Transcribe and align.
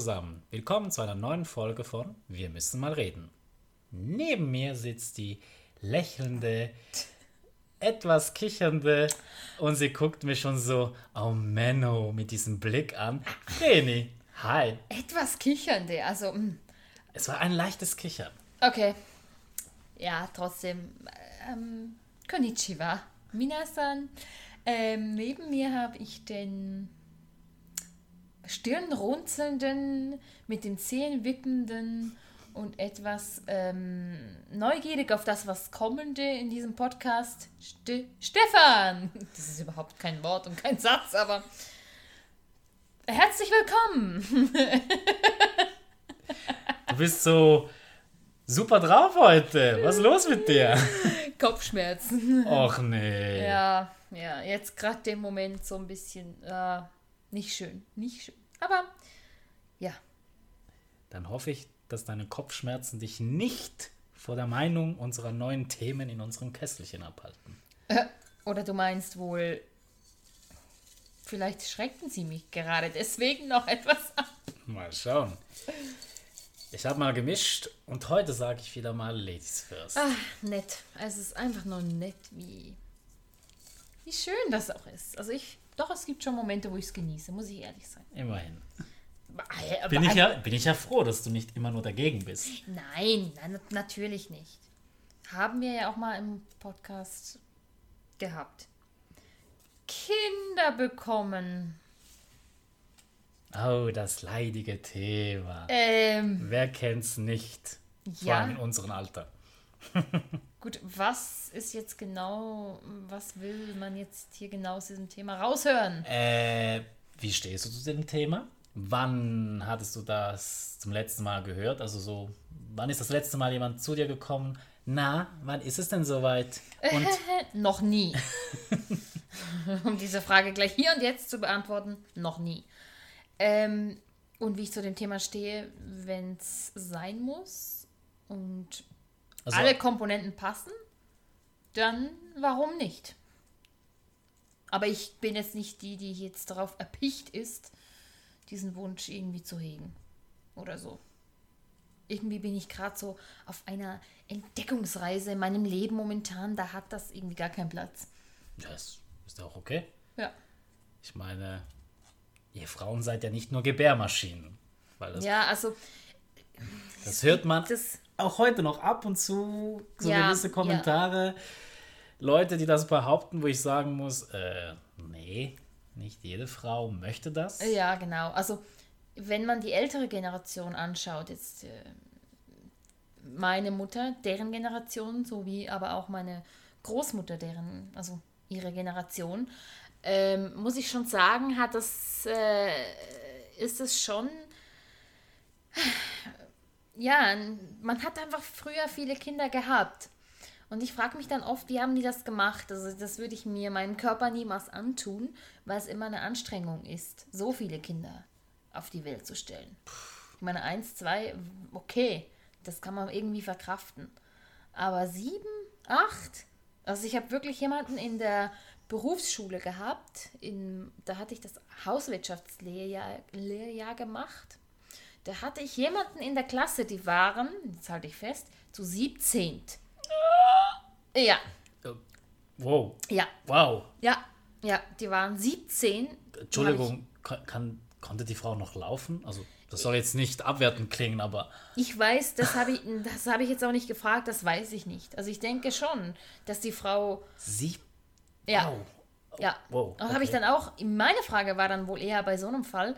zusammen, 0.00 0.42
willkommen 0.48 0.90
zu 0.90 1.02
einer 1.02 1.14
neuen 1.14 1.44
Folge 1.44 1.84
von 1.84 2.14
Wir 2.26 2.48
müssen 2.48 2.80
mal 2.80 2.94
reden. 2.94 3.28
Neben 3.90 4.50
mir 4.50 4.74
sitzt 4.74 5.18
die 5.18 5.40
lächelnde, 5.82 6.70
etwas 7.80 8.32
kichernde 8.32 9.08
und 9.58 9.76
sie 9.76 9.92
guckt 9.92 10.24
mich 10.24 10.40
schon 10.40 10.56
so, 10.58 10.96
oh 11.14 11.32
Menno, 11.32 12.12
mit 12.12 12.30
diesem 12.30 12.60
Blick 12.60 12.98
an. 12.98 13.22
Reni, 13.60 14.08
hi. 14.42 14.78
Etwas 14.88 15.38
kichernde, 15.38 16.02
also. 16.02 16.32
mm, 16.32 16.58
Es 17.12 17.28
war 17.28 17.38
ein 17.40 17.52
leichtes 17.52 17.94
Kichern. 17.94 18.32
Okay. 18.62 18.94
Ja, 19.98 20.30
trotzdem. 20.32 20.96
Ähm, 21.46 21.96
konnichiwa. 22.26 23.02
Minasan. 23.32 24.08
Ähm, 24.64 25.14
neben 25.14 25.50
mir 25.50 25.78
habe 25.78 25.98
ich 25.98 26.24
den 26.24 26.88
stirnrunzelnden, 28.50 30.20
mit 30.46 30.64
den 30.64 30.76
Zähnen 30.78 31.24
wippenden 31.24 32.16
und 32.52 32.78
etwas 32.78 33.42
ähm, 33.46 34.36
neugierig 34.50 35.12
auf 35.12 35.24
das, 35.24 35.46
was 35.46 35.70
kommende 35.70 36.22
in 36.22 36.50
diesem 36.50 36.74
Podcast. 36.74 37.48
Ste 37.60 38.06
Stefan! 38.18 39.10
Das 39.36 39.48
ist 39.48 39.60
überhaupt 39.60 39.98
kein 39.98 40.22
Wort 40.24 40.46
und 40.46 40.56
kein 40.56 40.78
Satz, 40.78 41.14
aber 41.14 41.42
herzlich 43.06 43.50
willkommen! 43.50 44.50
Du 46.88 46.96
bist 46.96 47.22
so 47.22 47.70
super 48.46 48.80
drauf 48.80 49.14
heute. 49.16 49.78
Was 49.82 49.96
ist 49.96 50.02
los 50.02 50.28
mit 50.28 50.48
dir? 50.48 50.76
Kopfschmerzen. 51.38 52.44
Och 52.46 52.78
nee. 52.78 53.46
Ja, 53.46 53.94
ja, 54.10 54.42
jetzt 54.42 54.76
gerade 54.76 54.98
den 55.02 55.20
Moment 55.20 55.64
so 55.64 55.76
ein 55.76 55.86
bisschen 55.86 56.42
äh, 56.42 56.80
nicht 57.30 57.54
schön, 57.54 57.86
nicht 57.94 58.22
schön. 58.22 58.39
Aber 58.60 58.84
ja, 59.78 59.92
Dann 61.10 61.28
hoffe 61.28 61.50
ich, 61.50 61.66
dass 61.88 62.04
deine 62.04 62.26
Kopfschmerzen 62.26 63.00
dich 63.00 63.18
nicht 63.20 63.90
vor 64.14 64.36
der 64.36 64.46
Meinung 64.46 64.96
unserer 64.98 65.32
neuen 65.32 65.68
Themen 65.68 66.08
in 66.08 66.20
unserem 66.20 66.52
Kästelchen 66.52 67.02
abhalten. 67.02 67.56
oder 68.44 68.62
du 68.62 68.74
meinst 68.74 69.16
wohl, 69.16 69.60
vielleicht 71.24 71.62
schrecken 71.68 72.10
sie 72.10 72.24
mich 72.24 72.50
gerade 72.50 72.90
deswegen 72.90 73.48
noch 73.48 73.66
etwas 73.66 74.16
ab. 74.16 74.30
Mal 74.66 74.92
schauen. 74.92 75.36
Ich 76.72 76.86
habe 76.86 76.98
mal 77.00 77.12
gemischt 77.12 77.68
und 77.86 78.08
heute 78.08 78.32
sage 78.32 78.60
ich 78.60 78.76
wieder 78.76 78.92
mal 78.92 79.18
Ladies 79.18 79.62
first. 79.62 79.96
Ach, 79.98 80.16
nett. 80.42 80.78
Es 81.00 81.16
ist 81.16 81.36
einfach 81.36 81.64
nur 81.64 81.82
nett, 81.82 82.14
wie, 82.30 82.76
wie 84.04 84.12
schön 84.12 84.34
das 84.50 84.70
auch 84.70 84.86
ist. 84.94 85.18
Also 85.18 85.32
ich, 85.32 85.58
doch, 85.80 85.90
es 85.90 86.04
gibt 86.06 86.22
schon 86.22 86.34
Momente, 86.34 86.70
wo 86.70 86.76
ich 86.76 86.84
es 86.86 86.92
genieße, 86.92 87.32
muss 87.32 87.48
ich 87.48 87.60
ehrlich 87.60 87.86
sein. 87.88 88.04
Immerhin. 88.14 88.56
Bin 89.88 90.02
ich, 90.02 90.14
ja, 90.14 90.34
bin 90.38 90.52
ich 90.52 90.64
ja 90.64 90.74
froh, 90.74 91.02
dass 91.04 91.22
du 91.22 91.30
nicht 91.30 91.56
immer 91.56 91.70
nur 91.70 91.82
dagegen 91.82 92.24
bist. 92.24 92.48
Nein, 92.66 93.32
nein, 93.36 93.52
nat- 93.52 93.72
natürlich 93.72 94.28
nicht. 94.30 94.58
Haben 95.32 95.60
wir 95.60 95.72
ja 95.72 95.90
auch 95.90 95.96
mal 95.96 96.16
im 96.18 96.42
Podcast 96.58 97.38
gehabt. 98.18 98.66
Kinder 99.86 100.72
bekommen. 100.76 101.78
Oh, 103.56 103.90
das 103.92 104.22
leidige 104.22 104.80
Thema. 104.82 105.66
Ähm, 105.68 106.38
Wer 106.50 106.70
kennt's 106.70 107.16
nicht? 107.16 107.78
Vor 108.14 108.28
Ja. 108.28 108.38
allem 108.40 108.50
in 108.52 108.56
unserem 108.58 108.90
Alter. 108.90 109.28
gut, 110.60 110.80
was 110.82 111.48
ist 111.50 111.72
jetzt 111.74 111.98
genau, 111.98 112.80
was 113.08 113.40
will 113.40 113.74
man 113.78 113.96
jetzt 113.96 114.34
hier 114.34 114.48
genau 114.48 114.76
aus 114.76 114.86
diesem 114.86 115.08
Thema 115.08 115.40
raushören? 115.40 116.04
Äh, 116.04 116.82
wie 117.18 117.32
stehst 117.32 117.66
du 117.66 117.70
zu 117.70 117.84
dem 117.84 118.06
Thema? 118.06 118.46
Wann 118.74 119.62
hattest 119.66 119.96
du 119.96 120.02
das 120.02 120.78
zum 120.78 120.92
letzten 120.92 121.24
Mal 121.24 121.42
gehört? 121.42 121.80
Also 121.80 121.98
so, 121.98 122.30
wann 122.74 122.90
ist 122.90 123.00
das 123.00 123.08
letzte 123.08 123.36
Mal 123.36 123.52
jemand 123.52 123.82
zu 123.82 123.94
dir 123.94 124.06
gekommen? 124.06 124.58
Na, 124.86 125.28
wann 125.42 125.60
ist 125.60 125.78
es 125.78 125.88
denn 125.88 126.04
soweit? 126.04 126.60
Und 126.90 127.06
Noch 127.52 127.80
nie. 127.80 128.14
um 129.84 129.98
diese 129.98 130.20
Frage 130.20 130.52
gleich 130.52 130.72
hier 130.72 130.92
und 130.96 131.02
jetzt 131.02 131.30
zu 131.30 131.38
beantworten, 131.38 131.96
noch 132.14 132.38
nie. 132.38 132.64
Ähm, 133.38 133.98
und 134.38 134.56
wie 134.56 134.62
ich 134.62 134.72
zu 134.72 134.82
dem 134.82 134.94
Thema 134.94 135.18
stehe, 135.18 135.70
wenn 135.78 136.36
es 136.38 136.72
sein 136.74 137.20
muss 137.20 137.86
und 138.28 138.84
also, 139.44 139.58
alle 139.58 139.76
Komponenten 139.76 140.34
passen, 140.34 140.72
dann 141.74 142.10
warum 142.38 142.76
nicht? 142.76 143.16
Aber 144.70 144.86
ich 144.86 145.16
bin 145.20 145.34
jetzt 145.34 145.54
nicht 145.54 145.82
die, 145.82 145.96
die 145.96 146.12
jetzt 146.12 146.50
darauf 146.50 146.76
erpicht 146.78 147.30
ist, 147.30 147.72
diesen 148.50 148.74
Wunsch 148.74 149.08
irgendwie 149.08 149.42
zu 149.42 149.58
hegen. 149.58 149.94
Oder 150.54 150.78
so. 150.78 151.00
Irgendwie 152.08 152.38
bin 152.40 152.56
ich 152.56 152.68
gerade 152.68 152.96
so 152.98 153.18
auf 153.46 153.62
einer 153.66 154.00
Entdeckungsreise 154.28 155.32
in 155.32 155.38
meinem 155.38 155.64
Leben 155.64 155.96
momentan, 155.96 156.56
da 156.56 156.72
hat 156.72 156.92
das 156.92 157.10
irgendwie 157.10 157.36
gar 157.36 157.50
keinen 157.50 157.68
Platz. 157.68 158.08
das 158.56 159.00
ist 159.26 159.40
auch 159.40 159.56
okay. 159.56 159.86
Ja. 160.16 160.32
Ich 161.02 161.14
meine, 161.14 161.62
ihr 162.52 162.68
Frauen 162.68 163.02
seid 163.02 163.24
ja 163.24 163.30
nicht 163.30 163.52
nur 163.52 163.62
Gebärmaschinen. 163.62 164.58
Weil 164.98 165.12
das, 165.14 165.24
Ja, 165.24 165.46
also 165.46 165.76
das 167.04 167.22
hört 167.22 167.44
man 167.44 167.64
das. 167.64 167.98
Auch 168.22 168.38
heute 168.38 168.62
noch 168.62 168.82
ab 168.82 169.04
und 169.04 169.16
zu, 169.16 169.82
so 169.98 170.08
Ja, 170.10 170.28
gewisse 170.28 170.50
Kommentare. 170.50 171.34
Leute, 172.18 172.56
die 172.56 172.66
das 172.66 172.86
behaupten, 172.86 173.42
wo 173.42 173.46
ich 173.46 173.60
sagen 173.60 173.94
muss, 173.94 174.24
äh, 174.30 174.74
nee, 174.96 175.56
nicht 175.94 176.22
jede 176.22 176.46
Frau 176.46 176.90
möchte 176.90 177.32
das. 177.32 177.60
Ja, 177.72 177.94
genau. 177.94 178.30
Also, 178.32 178.62
wenn 179.16 179.46
man 179.46 179.60
die 179.60 179.72
ältere 179.72 180.08
Generation 180.08 180.74
anschaut, 180.74 181.30
jetzt 181.30 181.64
äh, 181.64 181.68
meine 183.24 183.70
Mutter, 183.70 184.14
deren 184.24 184.52
Generation, 184.52 185.24
sowie 185.24 185.68
aber 185.68 185.94
auch 185.94 186.08
meine 186.08 186.42
Großmutter, 186.82 187.36
deren, 187.36 187.90
also 187.94 188.20
ihre 188.48 188.72
Generation, 188.72 189.48
ähm, 190.02 190.54
muss 190.56 190.76
ich 190.76 190.90
schon 190.90 191.06
sagen, 191.06 191.58
hat 191.58 191.74
das, 191.74 192.26
äh, 192.26 192.70
ist 193.58 193.80
es 193.80 194.02
schon, 194.02 194.28
ja, 197.00 197.34
man 197.80 198.02
hat 198.04 198.18
einfach 198.18 198.42
früher 198.42 198.86
viele 198.88 199.14
Kinder 199.14 199.48
gehabt. 199.48 200.10
Und 200.68 200.82
ich 200.82 200.92
frage 200.92 201.16
mich 201.16 201.26
dann 201.26 201.42
oft, 201.42 201.68
wie 201.68 201.80
haben 201.80 201.96
die 201.96 202.02
das 202.02 202.24
gemacht? 202.24 202.70
Also 202.70 202.96
das 202.96 203.18
würde 203.18 203.34
ich 203.34 203.46
mir 203.46 203.70
meinem 203.70 203.96
Körper 203.96 204.30
niemals 204.30 204.68
antun, 204.68 205.34
weil 205.64 205.78
es 205.78 205.86
immer 205.86 206.06
eine 206.06 206.20
Anstrengung 206.20 206.84
ist, 206.84 207.26
so 207.32 207.52
viele 207.52 207.80
Kinder 207.80 208.24
auf 208.72 208.90
die 208.90 209.04
Welt 209.04 209.26
zu 209.26 209.34
stellen. 209.34 209.76
Ich 210.36 210.42
meine, 210.42 210.62
eins, 210.62 210.94
zwei, 210.94 211.34
okay, 211.72 212.30
das 212.62 212.80
kann 212.80 212.94
man 212.94 213.08
irgendwie 213.08 213.42
verkraften. 213.42 214.10
Aber 214.72 215.08
sieben, 215.08 215.48
acht? 215.86 216.44
Also 216.84 217.06
ich 217.06 217.16
habe 217.16 217.30
wirklich 217.30 217.60
jemanden 217.60 217.98
in 217.98 218.18
der 218.18 218.52
Berufsschule 218.88 219.58
gehabt, 219.58 220.30
in, 220.40 220.92
da 221.04 221.16
hatte 221.16 221.34
ich 221.34 221.40
das 221.40 221.54
Hauswirtschaftslehrjahr 221.84 223.20
Lehrjahr 223.32 223.94
gemacht. 223.94 224.59
Da 225.24 225.40
hatte 225.42 225.60
ich 225.60 225.76
jemanden 225.76 226.18
in 226.20 226.34
der 226.34 226.44
Klasse, 226.44 226.84
die 226.84 227.04
waren, 227.06 227.48
jetzt 227.74 227.90
halte 227.90 228.06
ich 228.06 228.16
fest, 228.16 228.46
zu 228.72 228.82
17. 228.84 229.62
Ja, 231.16 231.38
Wow, 232.62 232.96
ja, 233.08 233.26
wow. 233.46 233.84
ja, 234.02 234.22
ja, 234.62 234.80
die 235.00 235.08
waren 235.10 235.38
17. 235.38 236.08
Entschuldigung, 236.38 237.06
kann, 237.22 237.46
kann, 237.46 237.80
konnte 238.02 238.26
die 238.26 238.34
Frau 238.34 238.54
noch 238.54 238.74
laufen? 238.74 239.22
Also, 239.24 239.46
das 239.70 239.80
soll 239.80 239.94
jetzt 239.94 240.14
nicht 240.14 240.42
abwertend 240.42 240.90
klingen, 240.90 241.20
aber 241.22 241.48
Ich 241.76 241.98
weiß, 241.98 242.34
das 242.34 242.54
habe 242.56 242.72
ich, 242.72 242.82
das 243.04 243.26
habe 243.26 243.44
ich 243.44 243.48
jetzt 243.48 243.64
auch 243.64 243.72
nicht 243.72 243.88
gefragt, 243.88 244.28
das 244.28 244.44
weiß 244.44 244.72
ich 244.72 244.84
nicht. 244.84 245.16
Also 245.16 245.30
ich 245.30 245.38
denke 245.38 245.72
schon, 245.72 246.14
dass 246.44 246.60
die 246.60 246.72
Frau, 246.72 247.22
sie. 247.36 247.78
ja, 248.46 248.68
Wow. 248.70 248.86
ja. 249.38 249.56
Wow, 249.70 249.96
Und 250.00 250.12
habe 250.12 250.24
ich 250.24 250.30
okay. 250.30 250.40
dann 250.40 250.50
auch, 250.52 250.72
meine 250.84 251.22
Frage 251.22 251.56
war 251.56 251.68
dann 251.68 251.86
wohl 251.86 252.00
eher 252.02 252.22
bei 252.24 252.36
so 252.36 252.48
einem 252.48 252.64
Fall, 252.64 252.94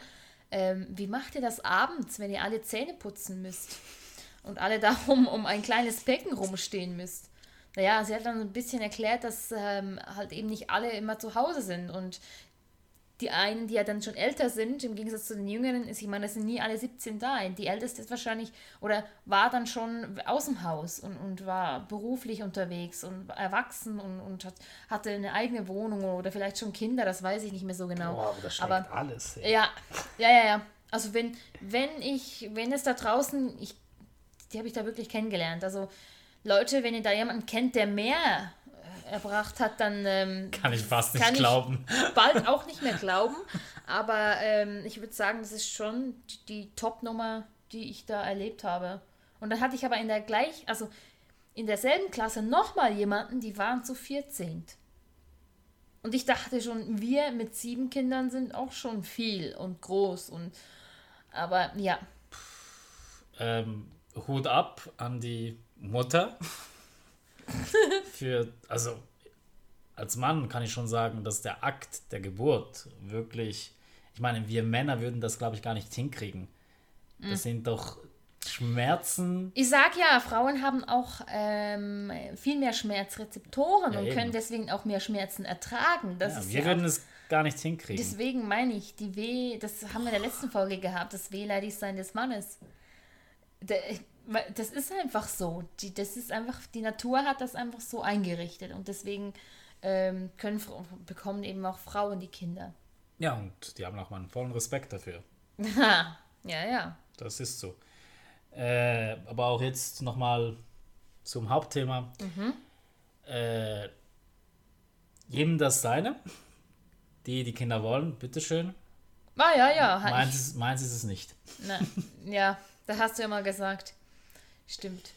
ähm, 0.52 0.87
wie 0.90 1.06
macht 1.06 1.34
ihr 1.34 1.40
das 1.40 1.64
abends, 1.64 2.19
wenn 2.19 2.31
ihr 2.31 2.43
alle 2.43 2.62
Zähne 2.62 2.94
putzen 2.94 3.43
müsst 3.43 3.76
und 4.43 4.60
alle 4.60 4.78
darum 4.78 5.26
um 5.28 5.46
ein 5.46 5.62
kleines 5.62 6.04
Becken 6.04 6.32
rumstehen 6.32 6.96
müsst? 6.96 7.31
Naja, 7.75 8.04
sie 8.04 8.14
hat 8.14 8.26
dann 8.26 8.40
ein 8.40 8.52
bisschen 8.52 8.82
erklärt, 8.82 9.25
dass 9.25 9.50
ähm, 9.50 9.99
halt 10.14 10.32
eben 10.32 10.49
nicht 10.49 10.69
alle 10.69 10.90
immer 10.93 11.19
zu 11.19 11.34
Hause 11.34 11.62
sind 11.62 11.90
und 11.90 12.20
die 13.22 13.30
einen, 13.30 13.69
die 13.69 13.74
ja 13.74 13.84
dann 13.84 14.02
schon 14.02 14.16
älter 14.16 14.50
sind, 14.50 14.82
im 14.82 14.96
Gegensatz 14.96 15.26
zu 15.26 15.36
den 15.36 15.46
Jüngeren, 15.46 15.86
ist, 15.86 16.02
ich 16.02 16.08
meine, 16.08 16.26
es 16.26 16.34
sind 16.34 16.44
nie 16.44 16.60
alle 16.60 16.76
17 16.76 17.20
da. 17.20 17.48
Die 17.48 17.69
älteste 17.69 18.02
ist 18.02 18.10
wahrscheinlich 18.10 18.52
oder 18.80 19.04
war 19.24 19.48
dann 19.48 19.66
schon 19.66 20.20
aus 20.26 20.46
dem 20.46 20.64
Haus 20.64 20.98
und, 20.98 21.16
und 21.16 21.46
war 21.46 21.86
beruflich 21.86 22.42
unterwegs 22.42 23.04
und 23.04 23.30
erwachsen 23.30 24.00
und, 24.00 24.20
und 24.20 24.44
hat, 24.44 24.54
hatte 24.90 25.10
eine 25.10 25.32
eigene 25.32 25.69
Wohnung 25.69 26.02
oder 26.02 26.32
vielleicht 26.32 26.58
schon 26.58 26.72
Kinder, 26.72 27.04
das 27.04 27.22
weiß 27.22 27.44
ich 27.44 27.52
nicht 27.52 27.64
mehr 27.64 27.76
so 27.76 27.86
genau. 27.86 28.14
Boah, 28.14 28.30
aber 28.30 28.42
das 28.42 28.60
Aber 28.60 28.92
alles. 28.92 29.36
ey. 29.36 29.52
ja, 29.52 29.69
ja, 30.19 30.28
ja, 30.28 30.46
ja. 30.46 30.60
Also 30.90 31.14
wenn, 31.14 31.36
wenn 31.60 31.90
ich, 32.00 32.50
wenn 32.52 32.72
es 32.72 32.82
da 32.82 32.92
draußen, 32.92 33.56
ich, 33.60 33.74
die 34.52 34.58
habe 34.58 34.66
ich 34.66 34.74
da 34.74 34.84
wirklich 34.84 35.08
kennengelernt. 35.08 35.62
Also 35.64 35.88
Leute, 36.44 36.82
wenn 36.82 36.94
ihr 36.94 37.02
da 37.02 37.12
jemanden 37.12 37.46
kennt, 37.46 37.76
der 37.76 37.86
mehr 37.86 38.52
erbracht 39.12 39.60
hat, 39.60 39.78
dann 39.78 40.04
ähm, 40.06 40.50
Kann 40.50 40.72
ich 40.72 40.82
fast 40.82 41.14
nicht 41.14 41.34
glauben. 41.34 41.84
bald 42.14 42.48
auch 42.48 42.66
nicht 42.66 42.82
mehr 42.82 42.94
glauben. 42.94 43.36
Aber 43.86 44.36
ähm, 44.40 44.82
ich 44.84 45.00
würde 45.00 45.12
sagen, 45.12 45.40
das 45.40 45.52
ist 45.52 45.70
schon 45.70 46.14
die, 46.30 46.46
die 46.46 46.74
Top-Nummer, 46.74 47.46
die 47.72 47.90
ich 47.90 48.06
da 48.06 48.22
erlebt 48.22 48.64
habe. 48.64 49.00
Und 49.40 49.50
dann 49.50 49.60
hatte 49.60 49.76
ich 49.76 49.84
aber 49.84 49.96
in 49.96 50.08
der 50.08 50.20
gleich, 50.20 50.64
also 50.66 50.88
in 51.54 51.66
derselben 51.66 52.10
Klasse 52.10 52.42
nochmal 52.42 52.92
jemanden, 52.92 53.40
die 53.40 53.58
waren 53.58 53.84
zu 53.84 53.94
14. 53.94 54.64
Und 56.02 56.14
ich 56.14 56.24
dachte 56.24 56.60
schon, 56.60 57.00
wir 57.00 57.30
mit 57.30 57.54
sieben 57.54 57.90
Kindern 57.90 58.30
sind 58.30 58.54
auch 58.54 58.72
schon 58.72 59.04
viel 59.04 59.54
und 59.54 59.80
groß 59.80 60.30
und 60.30 60.52
aber 61.32 61.72
ja, 61.76 61.98
Ähm, 63.38 63.90
Hut 64.26 64.46
ab 64.46 64.92
an 64.96 65.20
die 65.20 65.58
Mutter. 65.76 66.38
Für, 68.12 68.52
also 68.69 68.99
als 69.96 70.16
Mann 70.16 70.49
kann 70.49 70.62
ich 70.62 70.72
schon 70.72 70.88
sagen, 70.88 71.22
dass 71.25 71.43
der 71.43 71.62
Akt 71.64 72.12
der 72.12 72.20
Geburt 72.20 72.88
wirklich, 73.02 73.72
ich 74.14 74.20
meine, 74.20 74.49
wir 74.49 74.62
Männer 74.62 75.00
würden 75.00 75.20
das, 75.20 75.38
glaube 75.38 75.56
ich, 75.56 75.62
gar 75.62 75.75
nicht 75.75 75.93
hinkriegen. 75.93 76.49
Das 77.19 77.31
Mhm. 77.31 77.37
sind 77.37 77.66
doch 77.66 77.99
Schmerzen. 78.46 79.52
Ich 79.54 79.69
sag 79.69 79.96
ja, 79.96 80.19
Frauen 80.20 80.62
haben 80.62 80.82
auch 80.84 81.20
ähm, 81.28 82.10
viel 82.37 82.58
mehr 82.58 82.72
Schmerzrezeptoren 82.72 83.93
Ja, 83.93 84.00
und 84.00 84.06
eben. 84.06 84.16
können 84.16 84.32
deswegen 84.32 84.70
auch 84.70 84.84
mehr 84.84 84.98
Schmerzen 85.00 85.44
ertragen. 85.44 86.16
Das 86.19 86.34
Ja, 86.34 86.40
ist 86.40 86.52
wir 86.52 86.60
ja 86.60 86.66
würden 86.66 86.84
es 86.84 87.02
gar 87.28 87.43
nicht 87.44 87.58
hinkriegen. 87.60 87.96
deswegen 88.05 88.48
meine 88.48 88.72
ich, 88.75 88.94
die 88.96 89.14
Weh, 89.14 89.58
das 89.58 89.82
haben 89.94 90.02
wir 90.05 90.12
in 90.12 90.20
der 90.20 90.28
letzten 90.28 90.50
Folge 90.50 90.78
gehabt, 90.78 91.12
das 91.12 91.31
Wehleidigsein 91.31 91.96
des 91.96 92.14
Mannes. 92.14 92.58
Der- 93.60 93.78
Das 94.54 94.70
ist 94.70 94.92
einfach 94.92 95.26
so. 95.26 95.64
Die, 95.80 95.92
das 95.92 96.16
ist 96.16 96.32
einfach, 96.32 96.60
die 96.74 96.80
Natur 96.80 97.24
hat 97.24 97.40
das 97.40 97.54
einfach 97.54 97.80
so 97.80 98.02
eingerichtet 98.02 98.72
und 98.72 98.88
deswegen 98.88 99.34
ähm, 99.82 100.30
können, 100.36 100.62
bekommen 101.06 101.42
eben 101.44 101.64
auch 101.66 101.78
Frauen 101.78 102.20
die 102.20 102.28
Kinder. 102.28 102.72
Ja, 103.19 103.34
und 103.34 103.78
die 103.78 103.86
haben 103.86 103.98
auch 103.98 104.10
meinen 104.10 104.28
vollen 104.28 104.52
Respekt 104.52 104.92
dafür. 104.92 105.22
ja, 105.58 106.16
ja. 106.44 106.96
Das 107.16 107.40
ist 107.40 107.60
so. 107.60 107.76
Äh, 108.52 109.16
aber 109.26 109.46
auch 109.46 109.60
jetzt 109.60 110.02
nochmal 110.02 110.56
zum 111.24 111.48
Hauptthema. 111.48 112.12
Mhm. 112.20 112.54
Äh, 113.26 113.88
jedem 115.28 115.58
das 115.58 115.82
seine. 115.82 116.16
Die, 117.26 117.44
die 117.44 117.52
Kinder 117.52 117.82
wollen, 117.82 118.16
bitteschön. 118.16 118.74
Ah, 119.36 119.56
ja, 119.56 119.70
ja. 119.72 119.98
Meins 119.98 120.34
ist, 120.34 120.56
meins 120.56 120.82
ist 120.82 120.92
es 120.92 121.04
nicht. 121.04 121.34
Na, 121.66 121.78
ja, 122.24 122.58
da 122.86 122.98
hast 122.98 123.19
du 123.19 123.22
ja 123.22 123.28
mal 123.28 123.42
gesagt. 123.42 123.94
Stimmt. 124.66 125.10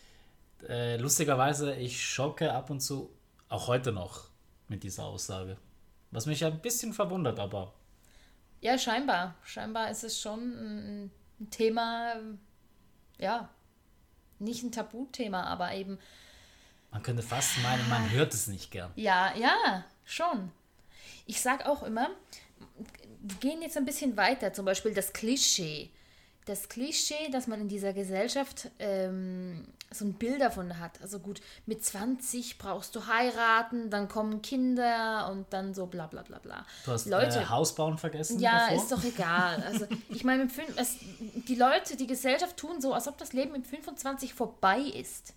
Äh, 0.67 0.97
lustigerweise, 0.97 1.75
ich 1.75 2.03
schocke 2.03 2.53
ab 2.53 2.69
und 2.69 2.81
zu, 2.81 3.09
auch 3.49 3.67
heute 3.67 3.91
noch, 3.91 4.25
mit 4.67 4.83
dieser 4.83 5.05
Aussage. 5.05 5.57
Was 6.11 6.25
mich 6.25 6.43
ein 6.45 6.59
bisschen 6.61 6.93
verwundert, 6.93 7.39
aber 7.39 7.73
Ja, 8.61 8.77
scheinbar. 8.77 9.35
Scheinbar 9.43 9.91
ist 9.91 10.03
es 10.03 10.19
schon 10.19 11.09
ein 11.09 11.11
Thema, 11.51 12.15
ja, 13.19 13.49
nicht 14.39 14.63
ein 14.63 14.71
Tabuthema, 14.71 15.43
aber 15.43 15.73
eben, 15.73 15.99
man 16.91 17.03
könnte 17.03 17.23
fast 17.23 17.61
meinen, 17.61 17.87
man 17.89 18.09
hört 18.11 18.33
es 18.33 18.47
nicht 18.47 18.71
gern. 18.71 18.91
ja, 18.95 19.35
ja, 19.35 19.83
schon. 20.05 20.51
Ich 21.25 21.41
sag 21.41 21.65
auch 21.65 21.83
immer, 21.83 22.09
wir 23.19 23.37
gehen 23.39 23.61
jetzt 23.61 23.75
ein 23.75 23.85
bisschen 23.85 24.15
weiter, 24.15 24.53
zum 24.53 24.65
Beispiel 24.65 24.93
das 24.93 25.11
Klischee. 25.11 25.91
Das 26.45 26.69
Klischee, 26.69 27.29
dass 27.31 27.47
man 27.47 27.61
in 27.61 27.67
dieser 27.67 27.93
Gesellschaft 27.93 28.69
ähm, 28.79 29.65
so 29.91 30.05
ein 30.05 30.13
Bild 30.13 30.41
davon 30.41 30.79
hat. 30.79 31.01
Also 31.01 31.19
gut, 31.19 31.41
mit 31.65 31.83
20 31.83 32.57
brauchst 32.57 32.95
du 32.95 33.07
heiraten, 33.07 33.89
dann 33.89 34.07
kommen 34.07 34.41
Kinder 34.41 35.29
und 35.31 35.51
dann 35.51 35.73
so 35.73 35.87
bla 35.87 36.07
bla 36.07 36.21
bla 36.21 36.39
bla. 36.39 36.65
Du 36.85 36.91
hast 36.91 37.07
Leute, 37.07 37.39
äh, 37.39 37.45
Hausbauen 37.45 37.97
vergessen. 37.97 38.39
Ja, 38.39 38.67
davor? 38.69 38.83
ist 38.83 38.91
doch 38.91 39.03
egal. 39.03 39.63
Also, 39.63 39.87
ich 40.09 40.23
meine, 40.23 40.47
es, 40.75 40.97
die 41.47 41.55
Leute, 41.55 41.95
die 41.95 42.07
Gesellschaft 42.07 42.57
tun 42.57 42.81
so, 42.81 42.93
als 42.93 43.07
ob 43.07 43.17
das 43.17 43.33
Leben 43.33 43.51
mit 43.51 43.65
25 43.65 44.33
vorbei 44.33 44.79
ist. 44.79 45.33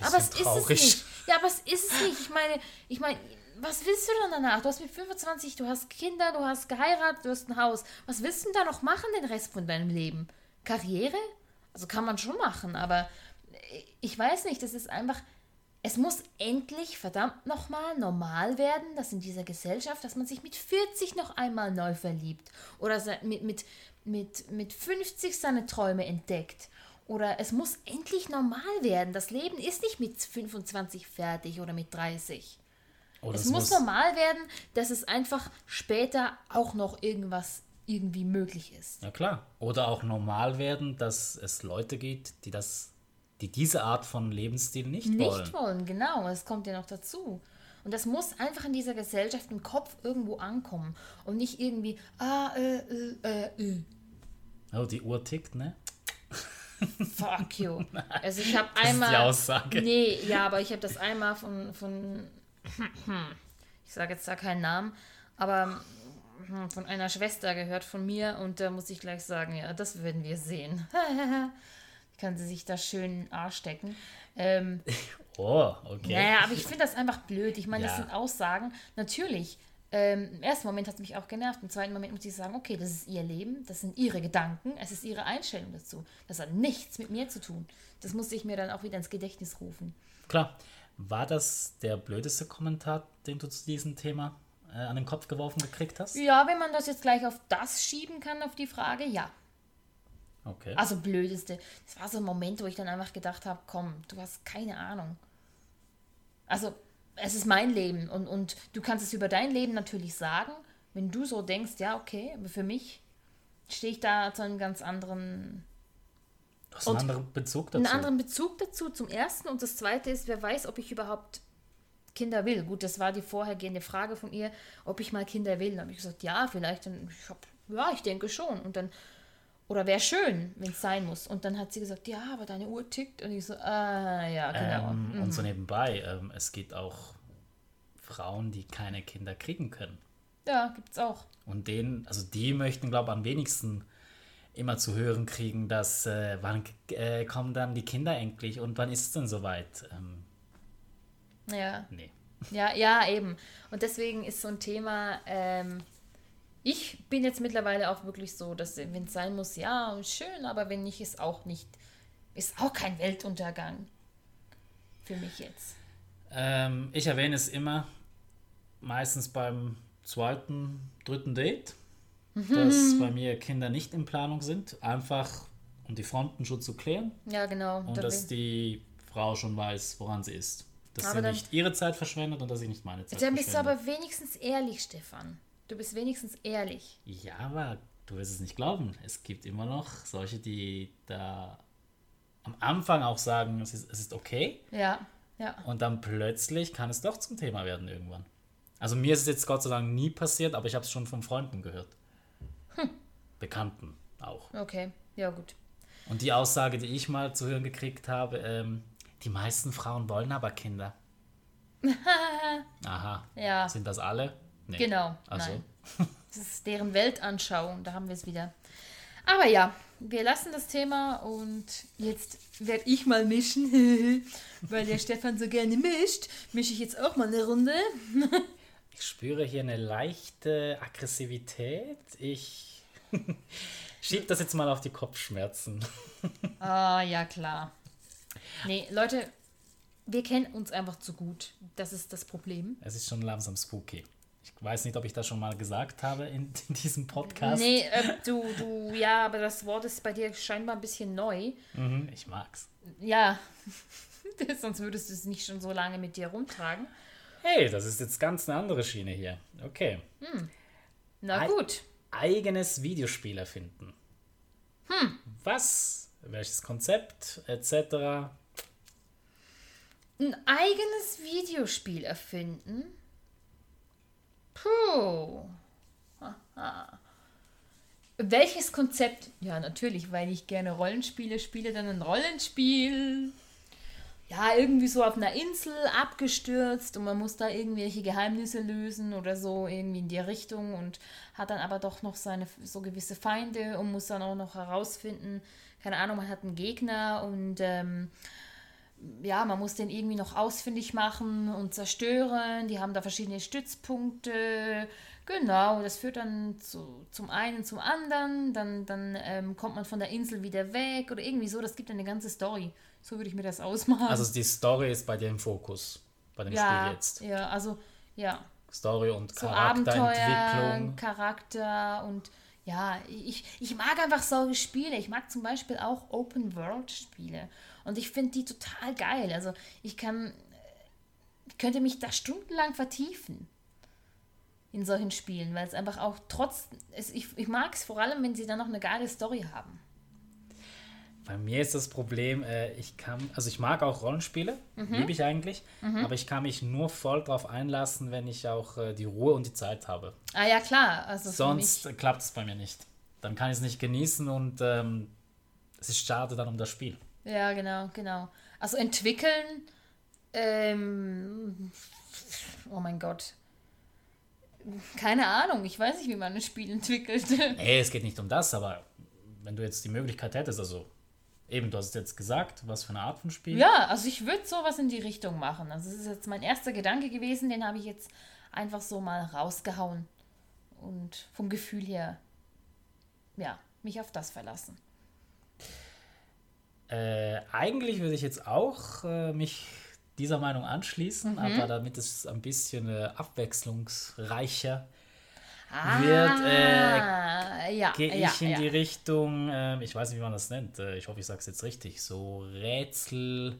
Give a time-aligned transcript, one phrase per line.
[0.00, 0.68] Aber es ist es traurig.
[0.68, 1.04] nicht.
[1.26, 2.20] Ja, aber es ist es nicht.
[2.20, 3.18] Ich meine, ich meine,
[3.62, 4.60] was willst du dann danach?
[4.60, 7.84] Du hast mit 25, du hast Kinder, du hast geheiratet, du hast ein Haus.
[8.06, 10.26] Was willst du denn da noch machen den Rest von deinem Leben?
[10.64, 11.16] Karriere?
[11.72, 13.08] Also kann man schon machen, aber
[14.00, 15.20] ich weiß nicht, das ist einfach,
[15.84, 20.56] es muss endlich verdammt nochmal normal werden, dass in dieser Gesellschaft, dass man sich mit
[20.56, 22.50] 40 noch einmal neu verliebt
[22.80, 23.64] oder mit, mit,
[24.04, 26.68] mit, mit 50 seine Träume entdeckt.
[27.06, 29.12] Oder es muss endlich normal werden.
[29.12, 32.58] Das Leben ist nicht mit 25 fertig oder mit 30.
[33.22, 34.42] Oder Es muss normal werden,
[34.74, 39.02] dass es einfach später auch noch irgendwas irgendwie möglich ist.
[39.02, 39.46] Ja klar.
[39.58, 42.92] Oder auch normal werden, dass es Leute gibt, die das,
[43.40, 45.52] die diese Art von Lebensstil nicht, Nicht wollen.
[45.52, 47.40] wollen, genau, das kommt ja noch dazu.
[47.84, 52.50] Und das muss einfach in dieser Gesellschaft im Kopf irgendwo ankommen und nicht irgendwie, ah,
[52.56, 53.84] äh, äh, äh, äh.
[54.72, 55.74] Oh, die Uhr tickt, ne?
[57.14, 57.84] Fuck you.
[58.22, 59.10] Also ich habe Das ist einmal.
[59.10, 59.82] die Aussage.
[59.82, 62.26] Nee, ja, aber ich habe das einmal von, von
[63.86, 64.92] ich sage jetzt da keinen Namen,
[65.36, 65.80] aber
[66.46, 70.02] hm, von einer Schwester gehört von mir und da muss ich gleich sagen, ja, das
[70.02, 70.86] werden wir sehen.
[72.18, 73.96] Kann sie sich da schön Arsch stecken.
[74.36, 74.80] Ähm,
[75.38, 76.12] Oh, okay.
[76.12, 77.56] naja, aber ich finde das einfach blöd.
[77.56, 78.02] Ich meine, das Ja.
[78.04, 78.70] sind Aussagen.
[78.96, 79.58] Natürlich,
[79.90, 81.60] ähm, im ersten Moment hat es mich auch genervt.
[81.62, 84.72] Im zweiten Moment muss ich sagen, okay, das ist ihr Leben, das sind ihre Gedanken,
[84.78, 86.04] es ist ihre Einstellung dazu.
[86.28, 87.66] Das hat nichts mit mir zu tun.
[88.02, 89.94] Das musste ich mir dann auch wieder ins Gedächtnis rufen.
[90.28, 90.54] Klar.
[90.96, 94.36] War das der blödeste Kommentar, den du zu diesem Thema
[94.72, 96.16] äh, an den Kopf geworfen gekriegt hast?
[96.16, 99.30] Ja, wenn man das jetzt gleich auf das schieben kann, auf die Frage, ja.
[100.44, 100.74] Okay.
[100.76, 101.58] Also blödeste.
[101.86, 104.76] Das war so ein Moment, wo ich dann einfach gedacht habe, komm, du hast keine
[104.76, 105.16] Ahnung.
[106.46, 106.74] Also,
[107.16, 110.52] es ist mein Leben und, und du kannst es über dein Leben natürlich sagen,
[110.94, 113.02] wenn du so denkst, ja, okay, aber für mich
[113.68, 115.64] stehe ich da zu einem ganz anderen,
[116.72, 117.84] Du hast einen anderen Bezug dazu.
[117.84, 121.40] einen anderen Bezug dazu zum ersten und das zweite ist, wer weiß, ob ich überhaupt
[122.14, 122.62] Kinder will.
[122.64, 124.50] Gut, das war die vorhergehende Frage von ihr,
[124.84, 125.70] ob ich mal Kinder will.
[125.70, 126.86] Dann habe ich gesagt, ja, vielleicht.
[126.86, 128.60] Und ich hab, ja, ich denke schon.
[128.60, 128.90] Und dann,
[129.68, 131.26] oder wäre schön, wenn es sein muss.
[131.26, 133.22] Und dann hat sie gesagt, ja, aber deine Uhr tickt.
[133.22, 134.90] Und ich so, ah, ja, genau.
[134.90, 137.14] Ähm, Und so nebenbei, ähm, es gibt auch
[138.00, 139.96] Frauen, die keine Kinder kriegen können.
[140.46, 141.24] Ja, gibt's auch.
[141.46, 143.84] Und denen, also die möchten, glaube ich, am wenigsten
[144.54, 148.92] immer zu hören kriegen, dass äh, wann äh, kommen dann die Kinder endlich und wann
[148.92, 149.88] ist es denn soweit?
[149.92, 150.24] Ähm,
[151.46, 151.86] Ja.
[151.90, 152.10] nee.
[152.50, 153.36] Ja, ja, eben.
[153.70, 155.78] Und deswegen ist so ein Thema, ähm,
[156.64, 160.68] ich bin jetzt mittlerweile auch wirklich so, dass wenn es sein muss, ja, schön, aber
[160.68, 161.68] wenn nicht, ist auch nicht,
[162.34, 163.86] ist auch kein Weltuntergang.
[165.04, 165.76] Für mich jetzt.
[166.30, 167.86] Ähm, ich erwähne es immer,
[168.80, 171.74] meistens beim zweiten, dritten Date,
[172.34, 174.82] dass bei mir Kinder nicht in Planung sind.
[174.82, 175.30] Einfach
[175.88, 177.80] um die Fronten schon zu klären Ja, genau.
[177.80, 180.66] und Da dass die Frau schon weiß, woran sie ist.
[180.94, 183.34] Dass Aber sie dann- nicht ihre Zeit verschwendet und dass ich nicht meine Zeit Dann
[183.34, 183.80] bist du verschwende.
[183.82, 185.38] aber wenigstens ehrlich, Stefan.
[185.68, 187.00] Du bist wenigstens ehrlich.
[187.04, 188.92] Ja, aber du wirst es nicht glauben.
[189.04, 191.58] Es gibt immer noch solche, die da
[192.44, 194.60] am Anfang auch sagen, es ist, es ist okay.
[194.70, 194.98] Ja,
[195.38, 195.54] ja.
[195.64, 198.24] Und dann plötzlich kann es doch zum Thema werden irgendwann.
[198.78, 201.06] Also mir ist es jetzt Gott sei Dank nie passiert, aber ich habe es schon
[201.06, 201.88] von Freunden gehört.
[203.42, 204.54] Bekannten auch.
[204.54, 205.56] Okay, ja gut.
[206.08, 208.84] Und die Aussage, die ich mal zu hören gekriegt habe, ähm,
[209.24, 210.94] die meisten Frauen wollen aber Kinder.
[212.86, 213.24] Aha.
[213.34, 213.68] Ja.
[213.68, 214.32] Sind das alle?
[214.68, 214.78] Nee.
[214.78, 215.64] Genau, Also, nein.
[216.34, 218.54] Das ist deren Weltanschauung, da haben wir es wieder.
[219.26, 221.66] Aber ja, wir lassen das Thema und
[221.98, 224.24] jetzt werde ich mal mischen,
[224.62, 226.28] weil der Stefan so gerne mischt.
[226.52, 227.74] Mische ich jetzt auch mal eine Runde.
[228.94, 231.98] ich spüre hier eine leichte Aggressivität.
[232.18, 232.71] Ich
[234.00, 235.84] schieb das jetzt mal auf die Kopfschmerzen.
[236.60, 237.72] Ah, ja, klar.
[238.66, 239.28] Nee, Leute,
[240.06, 241.50] wir kennen uns einfach zu gut.
[241.74, 242.76] Das ist das Problem.
[242.80, 244.04] Es ist schon langsam spooky.
[244.44, 247.60] Ich weiß nicht, ob ich das schon mal gesagt habe in, in diesem Podcast.
[247.60, 251.52] Nee, äh, du, du, ja, aber das Wort ist bei dir scheinbar ein bisschen neu.
[251.74, 252.68] Mhm, ich mag's.
[253.00, 253.38] Ja,
[254.60, 256.86] sonst würdest du es nicht schon so lange mit dir rumtragen.
[257.42, 259.38] Hey, das ist jetzt ganz eine andere Schiene hier.
[259.64, 259.98] Okay.
[261.20, 261.82] Na Ei- gut.
[262.12, 263.92] Eigenes Videospiel erfinden.
[264.86, 265.18] Hm.
[265.42, 266.08] Was?
[266.20, 267.42] Welches Konzept?
[267.48, 267.72] Etc.
[270.20, 272.84] Ein eigenes Videospiel erfinden?
[274.54, 275.44] Puh.
[276.20, 277.00] Aha.
[278.18, 279.30] Welches Konzept?
[279.40, 283.32] Ja, natürlich, weil ich gerne Rollenspiele spiele, dann ein Rollenspiel.
[284.32, 289.36] Ja, irgendwie so auf einer Insel abgestürzt und man muss da irgendwelche Geheimnisse lösen oder
[289.36, 291.00] so, irgendwie in die Richtung und
[291.34, 295.42] hat dann aber doch noch seine so gewisse Feinde und muss dann auch noch herausfinden,
[295.82, 298.10] keine Ahnung, man hat einen Gegner und ähm,
[299.22, 302.68] ja, man muss den irgendwie noch ausfindig machen und zerstören.
[302.68, 304.88] Die haben da verschiedene Stützpunkte.
[305.26, 308.54] Genau, das führt dann zu, zum einen zum anderen.
[308.54, 311.60] Dann, dann ähm, kommt man von der Insel wieder weg oder irgendwie so.
[311.60, 312.72] Das gibt eine ganze Story.
[313.02, 314.08] So würde ich mir das ausmalen.
[314.08, 316.00] Also die Story ist bei dir im Fokus.
[316.34, 317.20] Bei dem ja, Spiel jetzt.
[317.20, 317.76] ja, also
[318.16, 320.96] ja, Story und so Charakterentwicklung.
[320.96, 322.30] Charakter und
[322.64, 324.96] ja, ich, ich mag einfach solche Spiele.
[324.96, 327.48] Ich mag zum Beispiel auch Open-World-Spiele.
[327.84, 329.32] Und ich finde die total geil.
[329.32, 330.32] Also ich kann,
[331.46, 333.48] ich könnte mich da stundenlang vertiefen
[334.70, 338.22] in solchen Spielen, weil es einfach auch trotz, es, ich, ich mag es vor allem,
[338.22, 339.78] wenn sie dann noch eine geile Story haben.
[341.24, 344.94] Bei mir ist das Problem, äh, ich kann, also ich mag auch Rollenspiele, Mhm.
[344.94, 348.92] liebe ich eigentlich, aber ich kann mich nur voll drauf einlassen, wenn ich auch äh,
[348.92, 350.14] die Ruhe und die Zeit habe.
[350.34, 351.06] Ah ja, klar.
[351.06, 352.86] Also Sonst klappt es bei mir nicht.
[353.20, 355.10] Dann kann ich es nicht genießen und ähm,
[355.80, 356.96] es ist schade dann um das Spiel.
[357.24, 358.28] Ja, genau, genau.
[358.58, 359.62] Also entwickeln,
[360.32, 361.70] ähm,
[362.70, 363.34] oh mein Gott.
[364.96, 367.24] Keine Ahnung, ich weiß nicht, wie man ein Spiel entwickelt.
[367.56, 368.84] Nee, es geht nicht um das, aber
[369.42, 370.86] wenn du jetzt die Möglichkeit hättest, also
[371.52, 373.58] eben, du hast es jetzt gesagt, was für eine Art von Spiel.
[373.58, 375.70] ja, also ich würde sowas in die Richtung machen.
[375.70, 378.10] Also das ist jetzt mein erster Gedanke gewesen, den habe ich jetzt
[378.50, 380.08] einfach so mal rausgehauen.
[380.80, 382.18] Und vom Gefühl her,
[383.36, 384.76] ja, mich auf das verlassen.
[386.88, 389.66] Äh, eigentlich würde ich jetzt auch äh, mich
[390.18, 394.86] dieser Meinung anschließen, aber damit es ein bisschen äh, abwechslungsreicher
[395.72, 398.58] wird, äh, Ah, ja, gehe ja, ich in ja.
[398.58, 401.38] die Richtung, ähm, ich weiß nicht, wie man das nennt, äh, ich hoffe, ich sage
[401.40, 403.58] es jetzt richtig, so Rätsel,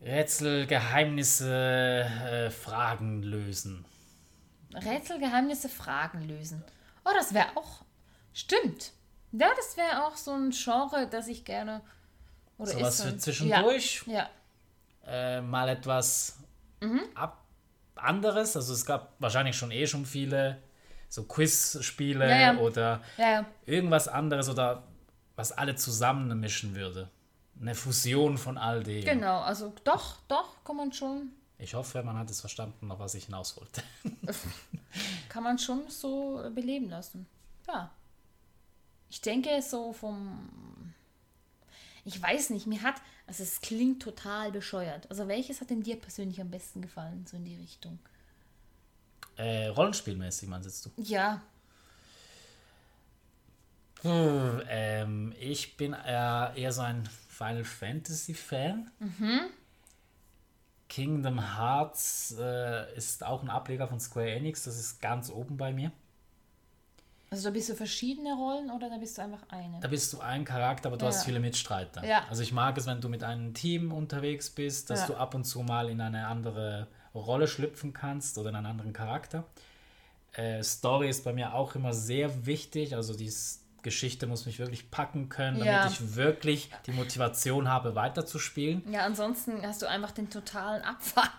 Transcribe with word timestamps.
Rätsel, 0.00 0.66
Geheimnisse, 0.66 2.04
äh, 2.04 2.50
Fragen 2.50 3.22
lösen. 3.22 3.84
Rätsel, 4.74 5.18
Geheimnisse, 5.20 5.68
Fragen 5.68 6.26
lösen. 6.26 6.64
Oh, 7.04 7.10
das 7.14 7.34
wäre 7.34 7.48
auch. 7.56 7.84
Stimmt. 8.32 8.92
Ja, 9.32 9.48
das 9.56 9.76
wäre 9.76 10.06
auch 10.06 10.16
so 10.16 10.32
ein 10.32 10.50
Genre, 10.50 11.06
das 11.10 11.28
ich 11.28 11.44
gerne. 11.44 11.82
Oder 12.58 12.70
ist 12.72 12.78
für 12.78 12.90
so 12.90 13.08
ein- 13.08 13.18
zwischendurch. 13.20 14.02
Ja. 14.06 14.28
ja. 15.06 15.36
äh, 15.36 15.40
mal 15.42 15.68
etwas 15.68 16.38
Mhm. 16.80 17.00
ab 17.14 17.41
anderes. 17.96 18.56
Also 18.56 18.72
es 18.72 18.84
gab 18.84 19.14
wahrscheinlich 19.18 19.56
schon 19.56 19.70
eh 19.70 19.86
schon 19.86 20.06
viele 20.06 20.62
so 21.08 21.24
Quiz-Spiele 21.24 22.28
Ja, 22.28 22.36
ja. 22.54 22.56
oder 22.58 23.02
Ja, 23.18 23.44
irgendwas 23.66 24.08
anderes 24.08 24.48
oder 24.48 24.84
was 25.36 25.52
alle 25.52 25.74
zusammen 25.76 26.38
mischen 26.40 26.74
würde. 26.74 27.10
Eine 27.60 27.74
Fusion 27.74 28.38
von 28.38 28.58
all 28.58 28.82
dem. 28.82 29.04
Genau, 29.04 29.40
also 29.40 29.72
doch, 29.84 30.16
doch, 30.26 30.64
kann 30.64 30.76
man 30.76 30.92
schon, 30.92 31.30
Ich 31.58 31.74
hoffe, 31.74 32.02
man 32.02 32.18
hat 32.18 32.30
es 32.30 32.40
verstanden, 32.40 32.90
auf 32.90 32.98
was 32.98 33.14
ich 33.14 33.26
hinaus 33.26 33.56
wollte. 33.56 33.82
kann 35.28 35.42
man 35.44 35.58
schon 35.58 35.82
so 35.88 36.42
beleben 36.54 36.88
lassen. 36.88 37.26
Ja. 37.68 37.90
Ich 39.10 39.20
denke 39.20 39.60
so 39.62 39.92
vom. 39.92 40.94
Ich 42.04 42.20
weiß 42.20 42.50
nicht, 42.50 42.66
mir 42.66 42.82
hat, 42.82 42.96
also 43.26 43.42
es 43.42 43.60
klingt 43.60 44.02
total 44.02 44.50
bescheuert. 44.52 45.08
Also 45.10 45.28
welches 45.28 45.60
hat 45.60 45.70
denn 45.70 45.82
dir 45.82 45.96
persönlich 45.96 46.40
am 46.40 46.50
besten 46.50 46.82
gefallen, 46.82 47.24
so 47.26 47.36
in 47.36 47.44
die 47.44 47.56
Richtung? 47.56 47.98
Äh, 49.36 49.68
Rollenspielmäßig 49.68 50.48
meinst 50.48 50.86
du? 50.86 50.90
Ja, 50.96 51.42
Puh, 54.02 54.60
ähm, 54.68 55.32
ich 55.38 55.76
bin 55.76 55.92
eher, 55.92 56.52
eher 56.56 56.72
so 56.72 56.82
ein 56.82 57.08
Final 57.28 57.62
Fantasy 57.62 58.34
Fan. 58.34 58.90
Kingdom 60.88 61.56
Hearts 61.56 62.34
äh, 62.36 62.96
ist 62.96 63.24
auch 63.24 63.42
ein 63.44 63.48
Ableger 63.48 63.86
von 63.86 64.00
Square 64.00 64.28
Enix. 64.28 64.64
Das 64.64 64.76
ist 64.76 65.00
ganz 65.00 65.30
oben 65.30 65.56
bei 65.56 65.72
mir. 65.72 65.92
Also 67.32 67.44
da 67.48 67.50
bist 67.50 67.70
du 67.70 67.74
verschiedene 67.74 68.34
Rollen 68.34 68.70
oder 68.70 68.90
da 68.90 68.98
bist 68.98 69.16
du 69.16 69.22
einfach 69.22 69.42
eine? 69.48 69.80
Da 69.80 69.88
bist 69.88 70.12
du 70.12 70.20
ein 70.20 70.44
Charakter, 70.44 70.88
aber 70.88 70.98
du 70.98 71.06
Ja. 71.06 71.10
hast 71.10 71.24
viele 71.24 71.40
Mitstreiter. 71.40 72.04
Ja. 72.04 72.26
Also 72.28 72.42
ich 72.42 72.52
mag 72.52 72.76
es, 72.76 72.86
wenn 72.86 73.00
du 73.00 73.08
mit 73.08 73.24
einem 73.24 73.54
Team 73.54 73.90
unterwegs 73.90 74.50
bist, 74.50 74.90
dass 74.90 75.00
Ja. 75.00 75.06
du 75.06 75.14
ab 75.16 75.34
und 75.34 75.44
zu 75.44 75.60
mal 75.62 75.88
in 75.88 76.02
eine 76.02 76.26
andere 76.26 76.88
Rolle 77.14 77.48
schlüpfen 77.48 77.94
kannst 77.94 78.36
oder 78.36 78.50
in 78.50 78.56
einen 78.56 78.66
anderen 78.66 78.92
Charakter. 78.92 79.44
Äh, 80.34 80.62
Story 80.62 81.08
ist 81.08 81.24
bei 81.24 81.32
mir 81.32 81.54
auch 81.54 81.74
immer 81.74 81.94
sehr 81.94 82.44
wichtig. 82.44 82.94
Also 82.94 83.14
die 83.16 83.32
Geschichte 83.82 84.26
muss 84.26 84.44
mich 84.44 84.58
wirklich 84.58 84.90
packen 84.90 85.30
können, 85.30 85.58
damit 85.58 85.72
Ja. 85.72 85.86
ich 85.86 86.14
wirklich 86.14 86.70
die 86.86 86.92
Motivation 86.92 87.68
habe, 87.68 87.94
weiterzuspielen. 87.94 88.82
Ja, 88.92 89.06
ansonsten 89.06 89.66
hast 89.66 89.80
du 89.80 89.86
einfach 89.88 90.10
den 90.12 90.28
totalen 90.28 90.82
Abfuck. 90.82 91.32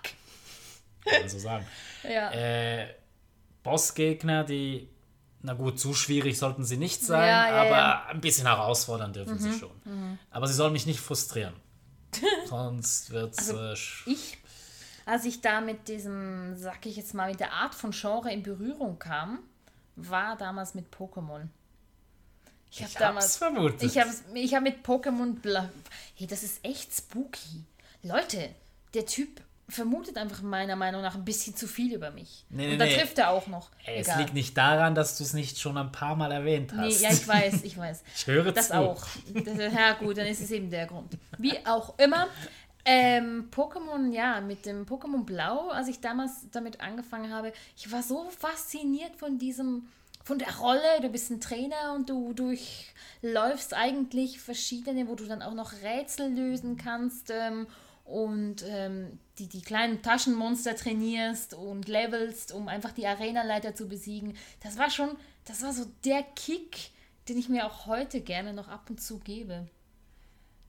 Kann 1.06 1.20
man 1.22 1.30
so 1.30 1.38
sagen. 1.38 1.66
Ja. 2.04 2.32
Äh, 2.32 2.88
Bossgegner, 3.64 4.44
die, 4.44 4.90
na 5.44 5.54
gut, 5.54 5.80
zu 5.80 5.94
schwierig 5.94 6.38
sollten 6.38 6.64
sie 6.64 6.78
nicht 6.78 7.04
sein, 7.04 7.28
Ja, 7.28 7.48
ja, 7.48 7.62
aber 7.62 7.70
ja. 7.70 8.06
ein 8.08 8.22
bisschen 8.22 8.48
herausfordern 8.48 9.14
dürfen 9.14 9.38
sie 9.38 9.54
schon. 9.54 10.18
Aber 10.32 10.48
sie 10.48 10.54
sollen 10.54 10.74
mich 10.74 10.86
nicht 10.86 11.00
frustrieren. 11.02 11.54
Sonst 12.48 13.12
wird 13.12 13.38
es. 13.38 13.50
Also 13.50 14.10
äh, 14.10 14.14
ich, 14.14 14.38
als 15.06 15.26
ich 15.26 15.42
da 15.42 15.62
mit 15.62 15.88
diesem, 15.88 16.56
sag 16.58 16.86
ich 16.86 16.96
jetzt 16.96 17.14
mal, 17.14 17.30
mit 17.30 17.40
der 17.40 17.52
Art 17.52 17.76
von 17.76 17.92
Genre 17.92 18.32
in 18.32 18.44
Berührung 18.44 19.00
kam, 19.00 19.40
war 19.96 20.38
damals 20.38 20.76
mit 20.76 20.86
Pokémon. 20.94 21.48
Ich 22.72 22.82
habe 22.82 22.94
damals. 22.98 23.26
hab's 23.26 23.38
vermutet. 23.38 23.84
Ich 23.84 24.00
habe 24.00 24.10
ich 24.34 24.56
hab 24.56 24.64
mit 24.64 24.86
Pokémon. 24.86 25.36
Hey, 26.16 26.28
das 26.28 26.42
ist 26.44 26.64
echt 26.66 26.96
spooky. 26.96 27.66
Leute, 28.02 28.50
der 28.94 29.06
Typ 29.06 29.42
vermutet 29.74 30.18
einfach 30.18 30.42
meiner 30.42 30.76
Meinung 30.76 31.02
nach 31.02 31.16
ein 31.16 31.26
bisschen 31.26 31.56
zu 31.56 31.68
viel 31.68 31.94
über 31.94 32.12
mich. 32.12 32.46
Nee, 32.50 32.68
nee, 32.68 32.74
Und 32.74 32.80
da 32.80 32.86
nee. 32.86 32.96
trifft 32.96 33.18
er 33.18 33.30
auch 33.32 33.48
noch. 33.48 33.70
Ey, 33.86 34.00
es 34.02 34.16
liegt 34.18 34.34
nicht 34.34 34.58
daran, 34.58 34.96
dass 34.96 35.18
du 35.18 35.24
es 35.24 35.34
nicht 35.34 35.60
schon 35.60 35.78
ein 35.78 35.92
paar 35.92 36.16
Mal 36.16 36.32
erwähnt 36.32 36.72
Nee, 36.76 36.90
hast. 36.92 37.02
ja, 37.02 37.12
ich 37.12 37.28
weiß, 37.28 37.64
ich 37.64 37.78
weiß. 37.78 38.04
Ich 38.16 38.28
höre 38.28 38.52
Das 38.52 38.68
zu. 38.70 38.76
auch. 38.76 39.06
Das, 39.34 39.58
ja, 39.74 39.94
gut, 39.94 40.18
dann 40.18 40.28
ist 40.28 40.42
es 40.42 40.52
eben 40.52 40.70
der 40.70 40.86
Grund. 40.88 41.18
Wie 41.38 41.58
auch 41.66 41.98
immer. 41.98 42.28
Ähm, 42.86 43.50
Pokémon, 43.50 44.12
ja, 44.12 44.42
mit 44.42 44.66
dem 44.66 44.86
Pokémon 44.86 45.24
Blau, 45.24 45.70
als 45.70 45.88
ich 45.88 46.02
damals 46.02 46.48
damit 46.52 46.82
angefangen 46.82 47.32
habe, 47.34 47.54
ich 47.78 47.90
war 47.92 48.04
so 48.04 48.30
fasziniert 48.38 49.16
von 49.16 49.38
diesem, 49.38 49.88
von 50.24 50.38
der 50.38 50.54
Rolle. 50.58 50.82
Du 51.02 51.08
bist 51.10 51.32
ein 51.32 51.40
Trainer 51.40 51.94
und 51.96 52.10
du 52.10 52.34
durchläufst 52.34 53.74
eigentlich 53.74 54.40
verschiedene, 54.42 55.08
wo 55.08 55.16
du 55.16 55.26
dann 55.26 55.42
auch 55.42 55.54
noch 55.54 55.72
Rätsel 55.82 56.30
lösen 56.34 56.76
kannst 56.78 57.32
ähm, 57.32 57.68
und 58.04 58.64
ähm, 58.68 59.20
die, 59.40 59.48
die 59.48 59.62
kleinen 59.62 60.02
Taschenmonster 60.02 60.76
trainierst 60.76 61.54
und 61.54 61.88
levelst, 61.88 62.52
um 62.52 62.68
einfach 62.68 62.92
die 62.92 63.08
Arenaleiter 63.08 63.76
zu 63.76 63.88
besiegen. 63.88 64.36
Das 64.62 64.78
war 64.78 64.90
schon, 64.90 65.16
das 65.46 65.64
war 65.64 65.74
so 65.74 65.86
der 66.06 66.24
Kick, 66.36 66.92
den 67.30 67.38
ich 67.38 67.50
mir 67.50 67.66
auch 67.66 67.86
heute 67.86 68.22
gerne 68.22 68.54
noch 68.54 68.68
ab 68.68 68.90
und 68.90 69.02
zu 69.02 69.20
gebe. 69.20 69.68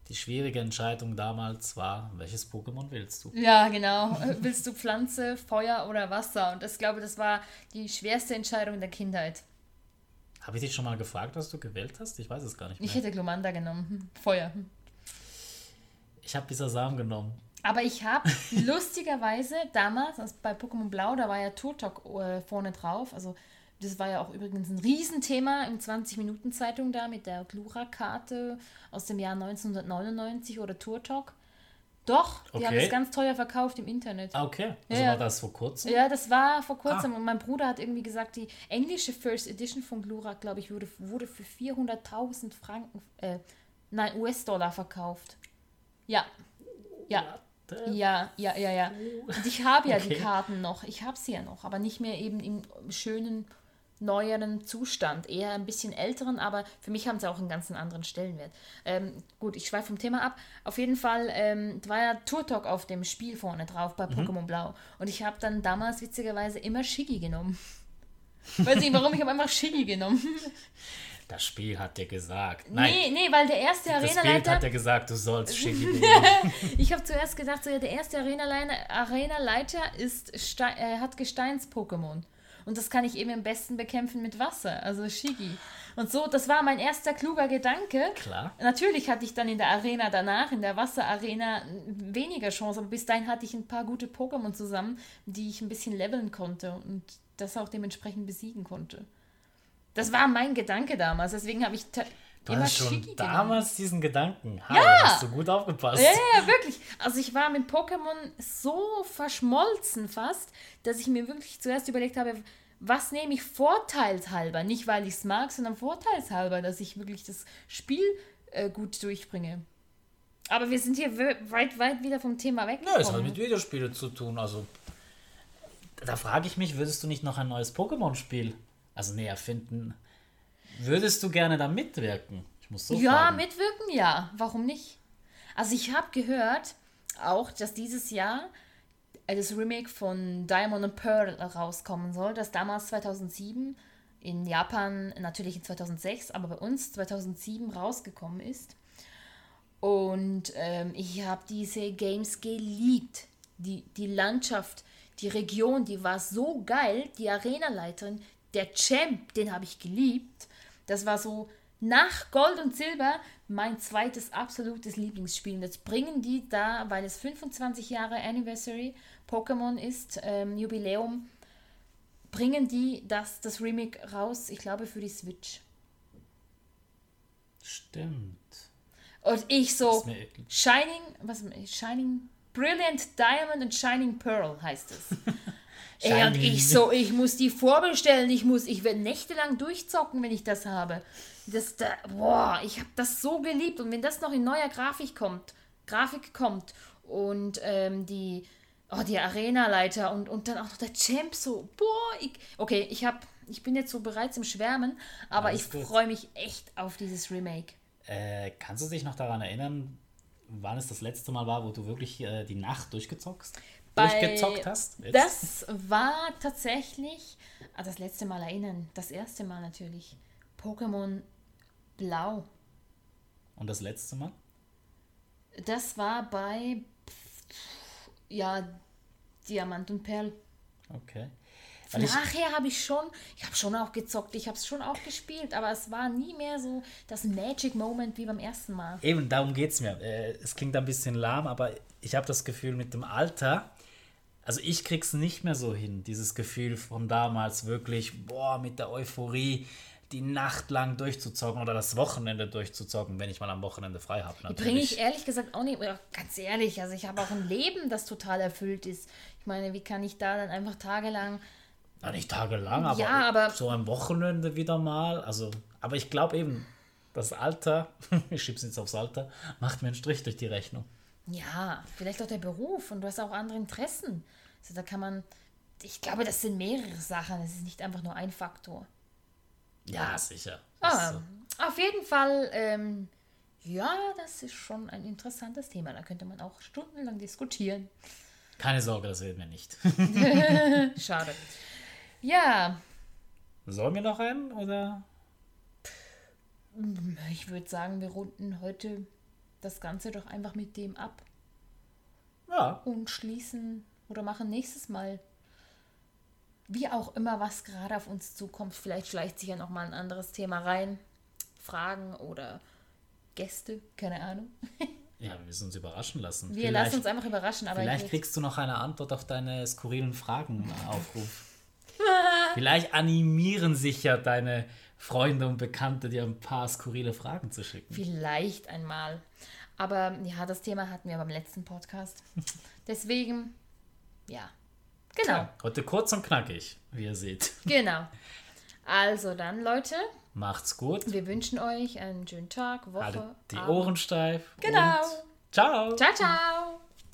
Die 0.09 0.15
schwierige 0.15 0.61
Entscheidung 0.61 1.17
damals 1.17 1.77
war, 1.77 2.11
welches 2.17 2.51
Pokémon 2.53 2.91
willst 2.91 3.25
du? 3.25 3.33
Ja, 3.35 3.69
genau. 3.69 4.19
Willst 4.41 4.67
du 4.67 4.75
Pflanze, 4.75 5.39
Feuer 5.39 5.87
oder 5.89 6.11
Wasser? 6.11 6.53
Und 6.53 6.63
das 6.63 6.77
glaube 6.77 7.01
das 7.01 7.17
war 7.17 7.41
die 7.73 7.89
schwerste 7.89 8.35
Entscheidung 8.35 8.81
der 8.81 8.91
Kindheit. 8.91 9.43
Habe 10.43 10.59
ich 10.59 10.63
dich 10.63 10.75
schon 10.75 10.85
mal 10.85 10.99
gefragt, 10.99 11.37
was 11.37 11.49
du 11.49 11.59
gewählt 11.59 11.95
hast? 12.01 12.19
Ich 12.19 12.29
weiß 12.29 12.43
es 12.43 12.59
gar 12.59 12.69
nicht 12.69 12.81
mehr. 12.81 12.87
Ich 12.87 12.95
hätte 12.95 13.11
Glomanda 13.11 13.51
genommen. 13.51 14.11
Feuer. 14.23 14.53
Ich 16.25 16.35
habe 16.37 16.47
Bisasam 16.47 16.97
genommen. 16.97 17.33
Aber 17.63 17.83
ich 17.83 18.05
habe 18.05 18.29
lustigerweise 18.51 19.55
damals, 19.73 20.19
also 20.19 20.35
bei 20.43 20.53
Pokémon 20.53 20.89
Blau, 20.89 21.17
da 21.17 21.29
war 21.29 21.39
ja 21.39 21.51
Turtok 21.51 22.03
äh, 22.21 22.41
vorne 22.43 22.73
drauf. 22.73 23.15
Also 23.15 23.35
das 23.81 23.99
war 23.99 24.09
ja 24.09 24.21
auch 24.21 24.33
übrigens 24.33 24.69
ein 24.71 24.79
Riesenthema 24.79 25.65
im 25.65 25.79
20-Minuten-Zeitung 25.79 26.93
da 26.93 27.09
mit 27.09 27.27
der 27.27 27.45
Glura-Karte 27.45 28.59
aus 28.91 29.07
dem 29.07 29.19
Jahr 29.19 29.33
1999 29.33 30.61
oder 30.61 30.79
Turtok. 30.79 31.33
Doch, 32.07 32.45
die 32.51 32.59
haben 32.67 32.75
Okay. 32.75 32.81
das 32.83 32.91
ganz 32.91 33.11
teuer 33.11 33.35
verkauft 33.35 33.79
im 33.79 33.87
Internet. 33.87 34.35
Ah, 34.35 34.45
okay. 34.45 34.75
Also 34.91 35.03
Ja. 35.03 35.09
war 35.11 35.17
das 35.17 35.41
vor 35.41 35.53
kurzem? 35.55 35.91
Ja, 35.91 36.07
das 36.09 36.29
war 36.29 36.63
vor 36.63 36.77
kurzem 36.79 37.15
Ah. 37.15 37.17
und 37.17 37.25
mein 37.25 37.39
Bruder 37.39 37.67
hat 37.67 37.79
irgendwie 37.79 38.03
gesagt, 38.03 38.37
die 38.37 38.47
englische 38.69 39.13
First 39.15 39.49
Edition 39.49 39.83
von 39.83 40.03
Glura, 40.03 40.35
glaube 40.35 40.61
ich, 40.61 40.71
wurde, 40.71 40.87
wurde 40.99 41.27
für 41.27 41.45
400.000 41.45 42.53
Franken, 42.53 43.01
äh, 43.19 43.39
nein, 43.91 44.21
US-Dollar 44.21 44.71
verkauft. 44.71 45.39
Ja. 46.07 46.25
Ja. 47.09 47.39
Ja, 47.91 48.31
ja, 48.37 48.57
ja, 48.57 48.71
ja. 48.71 48.93
Und 49.27 49.47
ich 49.47 49.65
habe 49.65 49.89
ja 49.89 49.99
die 49.99 50.13
Okay. 50.13 50.21
Karten 50.21 50.61
noch. 50.61 50.85
Ich 50.85 51.03
habe 51.03 51.17
sie 51.17 51.33
ja 51.33 51.43
noch, 51.43 51.65
aber 51.65 51.79
nicht 51.79 51.99
mehr 51.99 52.19
eben 52.19 52.39
im 52.41 52.63
schönen, 52.91 53.47
neueren 54.01 54.67
Zustand. 54.67 55.29
Eher 55.29 55.53
ein 55.53 55.65
bisschen 55.65 55.93
älteren, 55.93 56.39
aber 56.39 56.65
für 56.81 56.91
mich 56.91 57.09
haben 57.09 57.19
sie 57.19 57.29
auch 57.29 57.39
einen 57.39 57.49
ganz 57.49 57.71
anderen 57.71 58.05
Stellenwert. 58.05 58.53
Ähm, 58.85 59.23
gut, 59.39 59.57
ich 59.57 59.67
schweife 59.67 59.89
vom 59.89 59.99
Thema 59.99 60.23
ab. 60.23 60.37
Auf 60.63 60.77
jeden 60.79 60.97
Fall 60.97 61.29
ähm, 61.31 61.81
war 61.87 61.99
ja 62.03 62.15
Turtok 62.27 62.67
auf 62.67 62.87
dem 62.87 63.03
Spiel 63.03 63.37
vorne 63.37 63.65
drauf 63.65 63.97
bei 63.97 64.05
Pokémon 64.05 64.47
Blau. 64.47 64.75
Und 64.99 65.09
ich 65.09 65.23
habe 65.23 65.37
dann 65.41 65.63
damals 65.63 66.03
witzigerweise 66.03 66.59
immer 66.59 66.85
Shiggy 66.85 67.19
genommen. 67.19 67.59
Weiß 68.59 68.79
nicht 68.79 68.93
warum, 68.93 69.15
ich 69.15 69.21
habe 69.21 69.31
einfach 69.31 69.49
Shiggy 69.49 69.87
genommen. 69.87 70.23
Das 71.29 71.43
Spiel 71.43 71.79
hat 71.79 71.97
dir 71.97 72.07
gesagt. 72.07 72.71
Nein, 72.71 72.93
Nee, 72.93 73.11
nee, 73.11 73.33
weil 73.33 73.47
der 73.47 73.59
erste 73.59 73.89
das 73.91 74.03
Bild 74.03 74.17
Arenaleiter. 74.19 74.51
hat 74.53 74.63
dir 74.63 74.71
gesagt, 74.71 75.11
du 75.11 75.17
sollst 75.17 75.65
nehmen. 75.65 76.03
Ich 76.77 76.93
habe 76.93 77.03
zuerst 77.03 77.37
gedacht, 77.37 77.65
so, 77.65 77.71
ja, 77.71 77.79
der 77.79 77.91
erste 77.91 78.19
Arena-Leiter 78.19 78.75
Arena 78.91 79.37
ist 79.97 80.39
Ste 80.39 80.65
äh, 80.65 80.99
hat 80.99 81.17
Gesteins-Pokémon. 81.17 82.23
Und 82.67 82.79
das 82.79 82.89
kann 82.91 83.05
ich 83.05 83.17
eben 83.17 83.31
am 83.31 83.43
besten 83.43 83.77
bekämpfen 83.77 84.23
mit 84.23 84.39
Wasser, 84.39 84.83
also 84.83 85.09
Shigi. 85.09 85.51
Und 85.97 86.11
so, 86.11 86.27
das 86.27 86.49
war 86.49 86.63
mein 86.63 86.79
erster 86.79 87.13
kluger 87.13 87.47
Gedanke. 87.47 88.03
Klar. 88.17 88.53
Natürlich 88.61 89.09
hatte 89.09 89.25
ich 89.25 89.35
dann 89.35 89.49
in 89.49 89.59
der 89.59 89.69
Arena 89.69 90.11
danach, 90.11 90.51
in 90.51 90.63
der 90.63 90.77
Wasserarena, 90.77 91.63
weniger 91.87 92.49
Chance, 92.49 92.81
aber 92.81 92.89
bis 92.89 93.07
dahin 93.07 93.29
hatte 93.29 93.45
ich 93.45 93.55
ein 93.55 93.67
paar 93.69 93.85
gute 93.85 94.07
Pokémon 94.07 94.53
zusammen, 94.53 94.99
die 95.27 95.49
ich 95.49 95.61
ein 95.61 95.69
bisschen 95.69 95.97
leveln 95.97 96.33
konnte 96.33 96.73
und 96.73 97.03
das 97.37 97.57
auch 97.57 97.69
dementsprechend 97.69 98.27
besiegen 98.27 98.65
konnte. 98.65 99.05
Das 99.95 100.13
war 100.13 100.27
mein 100.29 100.55
Gedanke 100.55 100.97
damals, 100.97 101.33
deswegen 101.33 101.65
habe 101.65 101.75
ich 101.77 101.87
Du 102.45 102.53
immer 102.53 102.65
hast 102.65 102.77
schon 102.77 103.07
damals 103.17 103.75
diesen 103.75 104.01
Gedanken. 104.03 104.61
Ha, 104.69 104.75
ja. 104.77 105.03
Hast 105.05 105.23
du 105.23 105.29
gut 105.29 105.49
aufgepasst. 105.49 106.03
Ja, 106.03 106.11
ja, 106.41 106.47
wirklich. 106.47 106.79
Also 106.99 107.19
ich 107.19 107.33
war 107.33 107.49
mit 107.49 107.71
Pokémon 107.71 108.15
so 108.39 108.79
verschmolzen 109.05 110.09
fast, 110.09 110.51
dass 110.83 110.99
ich 111.01 111.07
mir 111.07 111.27
wirklich 111.27 111.61
zuerst 111.63 111.89
überlegt 111.89 112.19
habe, 112.19 112.35
was 112.81 113.13
nehme 113.13 113.33
ich 113.33 113.43
vorteilshalber? 113.43 114.63
Nicht, 114.63 114.87
weil 114.87 115.07
ich 115.07 115.15
es 115.15 115.25
mag, 115.25 115.53
sondern 115.53 115.75
vorteilshalber, 115.75 116.61
dass 116.61 116.81
ich 116.81 116.99
wirklich 116.99 117.25
das 117.25 117.47
Spiel 117.67 118.05
äh, 118.51 118.69
gut 118.69 119.03
durchbringe. 119.03 119.63
Aber 120.51 120.69
wir 120.69 120.79
sind 120.79 120.97
hier 120.97 121.17
we- 121.17 121.37
weit, 121.49 121.79
weit 121.79 122.03
wieder 122.03 122.21
vom 122.21 122.37
Thema 122.37 122.67
weg. 122.67 122.81
Ja, 122.85 122.99
es 122.99 123.11
hat 123.11 123.23
mit 123.23 123.37
Videospielen 123.39 123.95
zu 123.95 124.11
tun. 124.11 124.39
Also, 124.39 124.67
da 126.05 126.17
frage 126.17 126.47
ich 126.47 126.59
mich, 126.59 126.77
würdest 126.77 127.03
du 127.03 127.07
nicht 127.07 127.23
noch 127.23 127.39
ein 127.39 127.49
neues 127.49 127.75
Pokémon-Spiel, 127.75 128.53
also 128.95 129.15
näher 129.15 129.37
finden? 129.37 129.95
Würdest 130.79 131.23
du 131.23 131.31
gerne 131.31 131.57
da 131.57 131.69
mitwirken? 131.69 132.45
Ich 132.61 132.71
muss 132.71 132.87
so 132.87 132.95
Ja, 132.95 133.13
fragen. 133.13 133.37
mitwirken, 133.37 133.93
ja. 133.93 134.31
Warum 134.37 134.67
nicht? 134.67 134.99
Also 135.55 135.75
ich 135.75 135.95
habe 135.95 136.09
gehört, 136.13 136.75
auch, 137.23 137.53
dass 137.53 137.75
dieses 137.75 138.11
Jahr 138.11 138.49
das 139.27 139.57
Remake 139.57 139.89
von 139.89 140.47
Diamond 140.47 140.85
and 140.85 140.97
Pearl 140.97 141.31
rauskommen 141.41 142.13
soll, 142.13 142.35
das 142.35 142.51
damals 142.51 142.89
2007 142.89 143.77
in 144.21 144.47
Japan 144.47 145.15
natürlich 145.21 145.57
in 145.57 145.63
2006, 145.65 146.31
aber 146.33 146.49
bei 146.49 146.57
uns 146.57 146.93
2007 146.93 147.71
rausgekommen 147.71 148.41
ist. 148.41 148.77
Und 149.81 150.53
ähm, 150.57 150.93
ich 150.95 151.23
habe 151.25 151.43
diese 151.49 151.93
Games 151.93 152.41
geliebt. 152.41 153.27
Die, 153.59 153.83
die 153.97 154.07
Landschaft, 154.09 154.83
die 155.21 155.29
Region, 155.29 155.85
die 155.85 156.03
war 156.03 156.19
so 156.19 156.63
geil. 156.65 157.09
Die 157.19 157.29
Arenaleiterin, 157.31 158.21
der 158.55 158.73
Champ, 158.73 159.33
den 159.35 159.53
habe 159.53 159.65
ich 159.65 159.79
geliebt. 159.79 160.49
Das 160.87 161.07
war 161.07 161.19
so 161.19 161.49
nach 161.81 162.31
Gold 162.31 162.59
und 162.59 162.75
Silber 162.75 163.21
mein 163.49 163.79
zweites 163.79 164.33
absolutes 164.33 164.97
Lieblingsspiel. 164.97 165.55
Und 165.55 165.63
jetzt 165.63 165.85
bringen 165.85 166.23
die 166.23 166.49
da, 166.49 166.89
weil 166.89 167.05
es 167.05 167.19
25 167.19 167.91
Jahre 167.91 168.17
Anniversary 168.17 168.95
Pokémon 169.29 169.79
ist, 169.79 170.21
ähm, 170.23 170.57
Jubiläum, 170.57 171.29
bringen 172.31 172.69
die 172.69 173.07
das, 173.07 173.41
das 173.41 173.61
Remake 173.61 174.13
raus, 174.13 174.49
ich 174.51 174.59
glaube 174.59 174.87
für 174.87 175.01
die 175.01 175.09
Switch. 175.09 175.61
Stimmt. 177.63 178.39
Und 179.23 179.45
ich 179.49 179.77
so, 179.77 180.05
Shining, 180.49 181.01
was, 181.23 181.45
Shining, 181.67 182.29
Brilliant 182.53 183.19
Diamond 183.19 183.63
und 183.63 183.75
Shining 183.75 184.19
Pearl 184.19 184.61
heißt 184.63 184.91
es. 184.91 185.17
Ey, 186.05 186.27
und 186.27 186.37
ich 186.37 186.69
so, 186.69 186.93
ich 186.93 187.13
muss 187.13 187.37
die 187.37 187.51
vorbestellen, 187.51 188.31
ich 188.31 188.45
muss, 188.45 188.67
ich 188.67 188.85
werde 188.85 189.01
nächtelang 189.01 189.59
durchzocken, 189.59 190.23
wenn 190.23 190.33
ich 190.33 190.45
das 190.45 190.67
habe. 190.67 191.03
Das, 191.47 191.77
da, 191.77 191.87
boah, 192.09 192.61
ich 192.65 192.79
habe 192.79 192.89
das 192.97 193.21
so 193.21 193.41
geliebt 193.41 193.81
und 193.81 193.91
wenn 193.91 194.03
das 194.03 194.21
noch 194.21 194.33
in 194.33 194.45
neuer 194.45 194.69
Grafik 194.69 195.15
kommt, 195.17 195.55
Grafik 195.87 196.33
kommt 196.33 196.75
und 197.07 197.61
ähm, 197.63 198.07
die, 198.07 198.45
Oh, 198.91 199.03
die 199.03 199.19
Arenaleiter 199.19 200.13
und, 200.13 200.29
und 200.29 200.47
dann 200.47 200.59
auch 200.59 200.65
noch 200.71 200.77
der 200.77 200.93
Champ 200.93 201.35
so. 201.35 201.69
Boah, 201.77 202.21
ich, 202.21 202.33
okay, 202.59 202.87
ich 202.91 203.05
hab, 203.05 203.27
ich 203.49 203.63
bin 203.63 203.75
jetzt 203.75 203.91
so 203.91 204.01
bereit 204.01 204.35
zum 204.35 204.45
Schwärmen, 204.45 204.99
aber 205.31 205.49
Alles 205.49 205.63
ich 205.75 205.83
freue 205.85 206.07
mich 206.07 206.29
echt 206.35 206.71
auf 206.77 206.97
dieses 206.97 207.31
Remake. 207.31 207.75
Äh, 208.07 208.51
kannst 208.59 208.85
du 208.85 208.89
dich 208.89 209.03
noch 209.03 209.15
daran 209.15 209.41
erinnern, 209.41 209.99
wann 210.49 210.77
es 210.79 210.87
das 210.87 211.01
letzte 211.01 211.33
Mal 211.33 211.47
war, 211.47 211.65
wo 211.65 211.71
du 211.71 211.87
wirklich 211.87 212.21
äh, 212.21 212.45
die 212.45 212.55
Nacht 212.55 212.93
durchgezockst? 212.93 213.59
Durchgezockt 213.95 214.67
hast? 214.67 214.99
Jetzt? 214.99 215.15
Das 215.15 215.67
war 215.69 216.33
tatsächlich, 216.41 217.37
ah, 217.77 217.83
das 217.83 217.99
letzte 217.99 218.27
Mal 218.27 218.43
erinnern, 218.43 218.89
das 218.95 219.11
erste 219.11 219.45
Mal 219.45 219.61
natürlich. 219.61 220.17
Pokémon 220.61 221.21
Blau. 221.97 222.45
Und 223.57 223.69
das 223.69 223.81
letzte 223.81 224.17
Mal? 224.17 224.33
Das 225.65 225.97
war 225.97 226.29
bei, 226.29 226.79
ja, 228.29 228.67
Diamant 229.49 229.91
und 229.91 230.03
Perl. 230.03 230.33
Okay. 230.89 231.29
Weil 231.93 232.03
Nachher 232.03 232.53
habe 232.53 232.67
ich 232.67 232.85
schon, 232.85 233.05
ich 233.37 233.45
habe 233.45 233.55
schon 233.55 233.75
auch 233.77 233.93
gezockt, 233.93 234.35
ich 234.35 234.49
habe 234.49 234.57
es 234.57 234.67
schon 234.67 234.83
auch 234.83 235.01
gespielt, 235.05 235.55
aber 235.55 235.71
es 235.71 235.91
war 235.91 236.09
nie 236.09 236.35
mehr 236.35 236.59
so 236.59 236.83
das 237.07 237.25
Magic 237.25 237.75
Moment 237.75 238.19
wie 238.19 238.27
beim 238.27 238.39
ersten 238.39 238.73
Mal. 238.73 238.99
eben, 239.03 239.29
darum 239.29 239.55
geht 239.55 239.71
es 239.71 239.81
mir. 239.81 240.01
Äh, 240.01 240.33
es 240.43 240.57
klingt 240.57 240.77
ein 240.77 240.85
bisschen 240.85 241.15
lahm, 241.15 241.47
aber 241.47 241.73
ich 242.01 242.15
habe 242.15 242.27
das 242.27 242.45
Gefühl, 242.45 242.75
mit 242.75 242.95
dem 242.95 243.05
Alter, 243.05 243.71
also 244.45 244.61
ich 244.63 244.85
krieg's 244.85 245.13
nicht 245.13 245.45
mehr 245.45 245.55
so 245.55 245.75
hin, 245.75 246.05
dieses 246.05 246.35
Gefühl 246.35 246.77
von 246.77 247.09
damals 247.09 247.67
wirklich, 247.67 248.27
boah, 248.27 248.59
mit 248.59 248.79
der 248.79 248.91
Euphorie 248.91 249.67
die 250.13 250.21
Nacht 250.21 250.71
lang 250.71 250.97
durchzuzocken 250.97 251.61
oder 251.61 251.75
das 251.75 251.97
Wochenende 251.97 252.47
durchzuzocken, 252.47 253.19
wenn 253.19 253.31
ich 253.31 253.41
mal 253.41 253.51
am 253.51 253.63
Wochenende 253.63 253.99
frei 253.99 254.23
habe. 254.23 254.55
Bringe 254.55 254.81
ich 254.81 254.99
ehrlich 254.99 255.25
gesagt 255.25 255.55
auch 255.55 255.65
nicht, 255.65 255.81
ganz 256.13 256.39
ehrlich, 256.39 256.81
also 256.81 256.95
ich 256.95 257.07
habe 257.07 257.21
auch 257.21 257.31
ein 257.31 257.49
Leben, 257.49 257.89
das 257.91 258.05
total 258.07 258.41
erfüllt 258.41 258.87
ist. 258.87 259.09
Ich 259.41 259.47
meine, 259.47 259.73
wie 259.73 259.81
kann 259.81 260.03
ich 260.03 260.17
da 260.19 260.37
dann 260.37 260.51
einfach 260.51 260.77
tagelang 260.77 261.41
Ja, 262.03 262.13
nicht 262.13 262.31
tagelang, 262.31 262.85
aber, 262.85 263.01
Ja, 263.01 263.29
aber- 263.29 263.51
so 263.51 263.71
am 263.71 263.87
Wochenende 263.87 264.57
wieder 264.57 264.79
mal. 264.79 265.21
Also, 265.23 265.51
aber 265.81 265.97
ich 265.97 266.11
glaube 266.11 266.37
eben, 266.37 266.67
das 267.13 267.33
Alter, 267.33 267.89
ich 268.31 268.43
schieb's 268.43 268.63
jetzt 268.63 268.79
aufs 268.79 268.95
Alter, 268.95 269.31
macht 269.59 269.83
mir 269.83 269.89
einen 269.89 269.95
Strich 269.97 270.23
durch 270.23 270.37
die 270.37 270.47
Rechnung. 270.47 270.85
Ja, 271.27 271.83
vielleicht 271.97 272.21
auch 272.23 272.27
der 272.27 272.39
Beruf 272.39 272.91
und 272.91 273.01
du 273.01 273.07
hast 273.07 273.19
auch 273.21 273.31
andere 273.31 273.57
Interessen. 273.59 274.25
Also 274.63 274.75
da 274.75 274.83
kann 274.83 275.01
man, 275.01 275.25
ich 275.83 276.01
glaube, 276.01 276.25
das 276.25 276.41
sind 276.43 276.57
mehrere 276.57 276.97
Sachen, 276.97 277.41
es 277.43 277.55
ist 277.57 277.65
nicht 277.65 277.81
einfach 277.83 278.03
nur 278.03 278.15
ein 278.15 278.31
Faktor. 278.31 278.87
Ja, 279.87 280.17
sicher. 280.19 280.61
Das 280.81 280.95
ist 280.95 281.01
Ah, 281.01 281.13
so. 281.59 281.65
auf 281.67 281.79
jeden 281.79 282.05
Fall, 282.05 282.51
ähm, 282.53 283.09
ja, 283.63 283.95
das 284.19 284.43
ist 284.43 284.53
schon 284.55 284.91
ein 284.91 285.05
interessantes 285.05 285.69
Thema. 285.71 285.93
Da 285.93 286.03
könnte 286.03 286.25
man 286.27 286.41
auch 286.41 286.61
stundenlang 286.61 287.19
diskutieren. 287.19 287.89
Keine 288.59 288.81
Sorge, 288.83 289.09
das 289.09 289.21
werden 289.21 289.39
wir 289.39 289.47
nicht. 289.47 289.77
Schade. 291.01 291.35
Ja, 292.21 292.81
Sollen 293.67 293.95
wir 293.95 294.03
noch 294.03 294.19
einen 294.21 294.53
oder? 294.53 295.03
ich 297.31 297.49
würde 297.49 297.69
sagen, 297.69 298.01
wir 298.01 298.09
runden 298.11 298.61
heute 298.61 299.07
das 299.65 299.81
Ganze 299.81 300.11
doch 300.11 300.27
einfach 300.27 300.55
mit 300.55 300.77
dem 300.77 300.97
ab 300.97 301.23
Ja, 302.49 302.83
und 302.85 303.11
schließen 303.11 303.85
oder 304.09 304.23
machen 304.23 304.51
nächstes 304.51 304.89
Mal, 304.89 305.21
wie 306.69 306.89
auch 306.89 307.15
immer, 307.17 307.41
was 307.41 307.65
gerade 307.65 307.97
auf 307.97 308.07
uns 308.07 308.37
zukommt. 308.37 308.75
Vielleicht 308.75 309.09
schleicht 309.09 309.39
sich 309.39 309.49
ja 309.49 309.57
noch 309.57 309.71
mal 309.71 309.87
ein 309.87 309.95
anderes 309.95 310.33
Thema 310.33 310.61
rein. 310.61 310.99
Fragen 311.61 312.15
oder 312.17 312.61
Gäste, 313.35 313.81
keine 313.97 314.21
Ahnung. 314.21 314.49
ja, 315.19 315.33
wir 315.39 315.47
müssen 315.47 315.67
uns 315.67 315.77
überraschen 315.77 316.21
lassen. 316.21 316.55
Wir 316.55 316.71
lassen 316.71 316.97
uns 316.97 317.07
einfach 317.07 317.25
überraschen, 317.25 317.69
aber 317.69 317.81
Vielleicht 317.81 318.09
kriegst 318.09 318.37
du 318.37 318.41
noch 318.41 318.59
eine 318.59 318.77
Antwort 318.77 319.13
auf 319.13 319.27
deine 319.27 319.67
skurrilen 319.67 320.13
Fragen 320.13 320.71
Aufruf. 320.89 321.45
vielleicht 322.55 322.93
animieren 322.93 323.75
sich 323.75 324.03
ja 324.03 324.17
deine 324.17 324.67
Freunde 325.05 325.47
und 325.47 325.59
Bekannte, 325.59 326.09
dir 326.09 326.23
ein 326.23 326.41
paar 326.41 326.67
skurrile 326.67 327.13
Fragen 327.13 327.51
zu 327.53 327.63
schicken. 327.63 327.93
Vielleicht 327.93 328.71
einmal. 328.71 329.21
Aber 329.77 330.17
ja, 330.23 330.47
das 330.47 330.63
Thema 330.63 330.89
hatten 330.89 331.11
wir 331.11 331.19
beim 331.19 331.29
letzten 331.29 331.63
Podcast. 331.63 332.23
Deswegen, 332.87 333.53
ja. 334.29 334.49
Genau, 335.15 335.33
Ja, 335.33 335.55
heute 335.63 335.83
kurz 335.83 336.11
und 336.15 336.25
knackig, 336.25 336.79
wie 336.93 337.05
ihr 337.05 337.15
seht. 337.15 337.53
genau. 337.67 338.09
Also 338.87 339.35
dann, 339.35 339.63
Leute, 339.63 339.95
Macht's 340.33 340.75
gut. 340.79 341.13
wir 341.13 341.27
wünschen 341.27 341.59
euch 341.59 342.01
einen 342.01 342.27
schönen 342.27 342.49
Tag, 342.49 342.91
Woche, 342.91 343.05
Haltet 343.05 343.23
die 343.51 343.57
Abend. 343.57 343.69
Ohren 343.69 343.97
steif. 343.97 344.43
Genau. 344.61 345.03
Ciao. 345.53 345.95
Ciao, 345.97 346.15
ciao. 346.15 346.74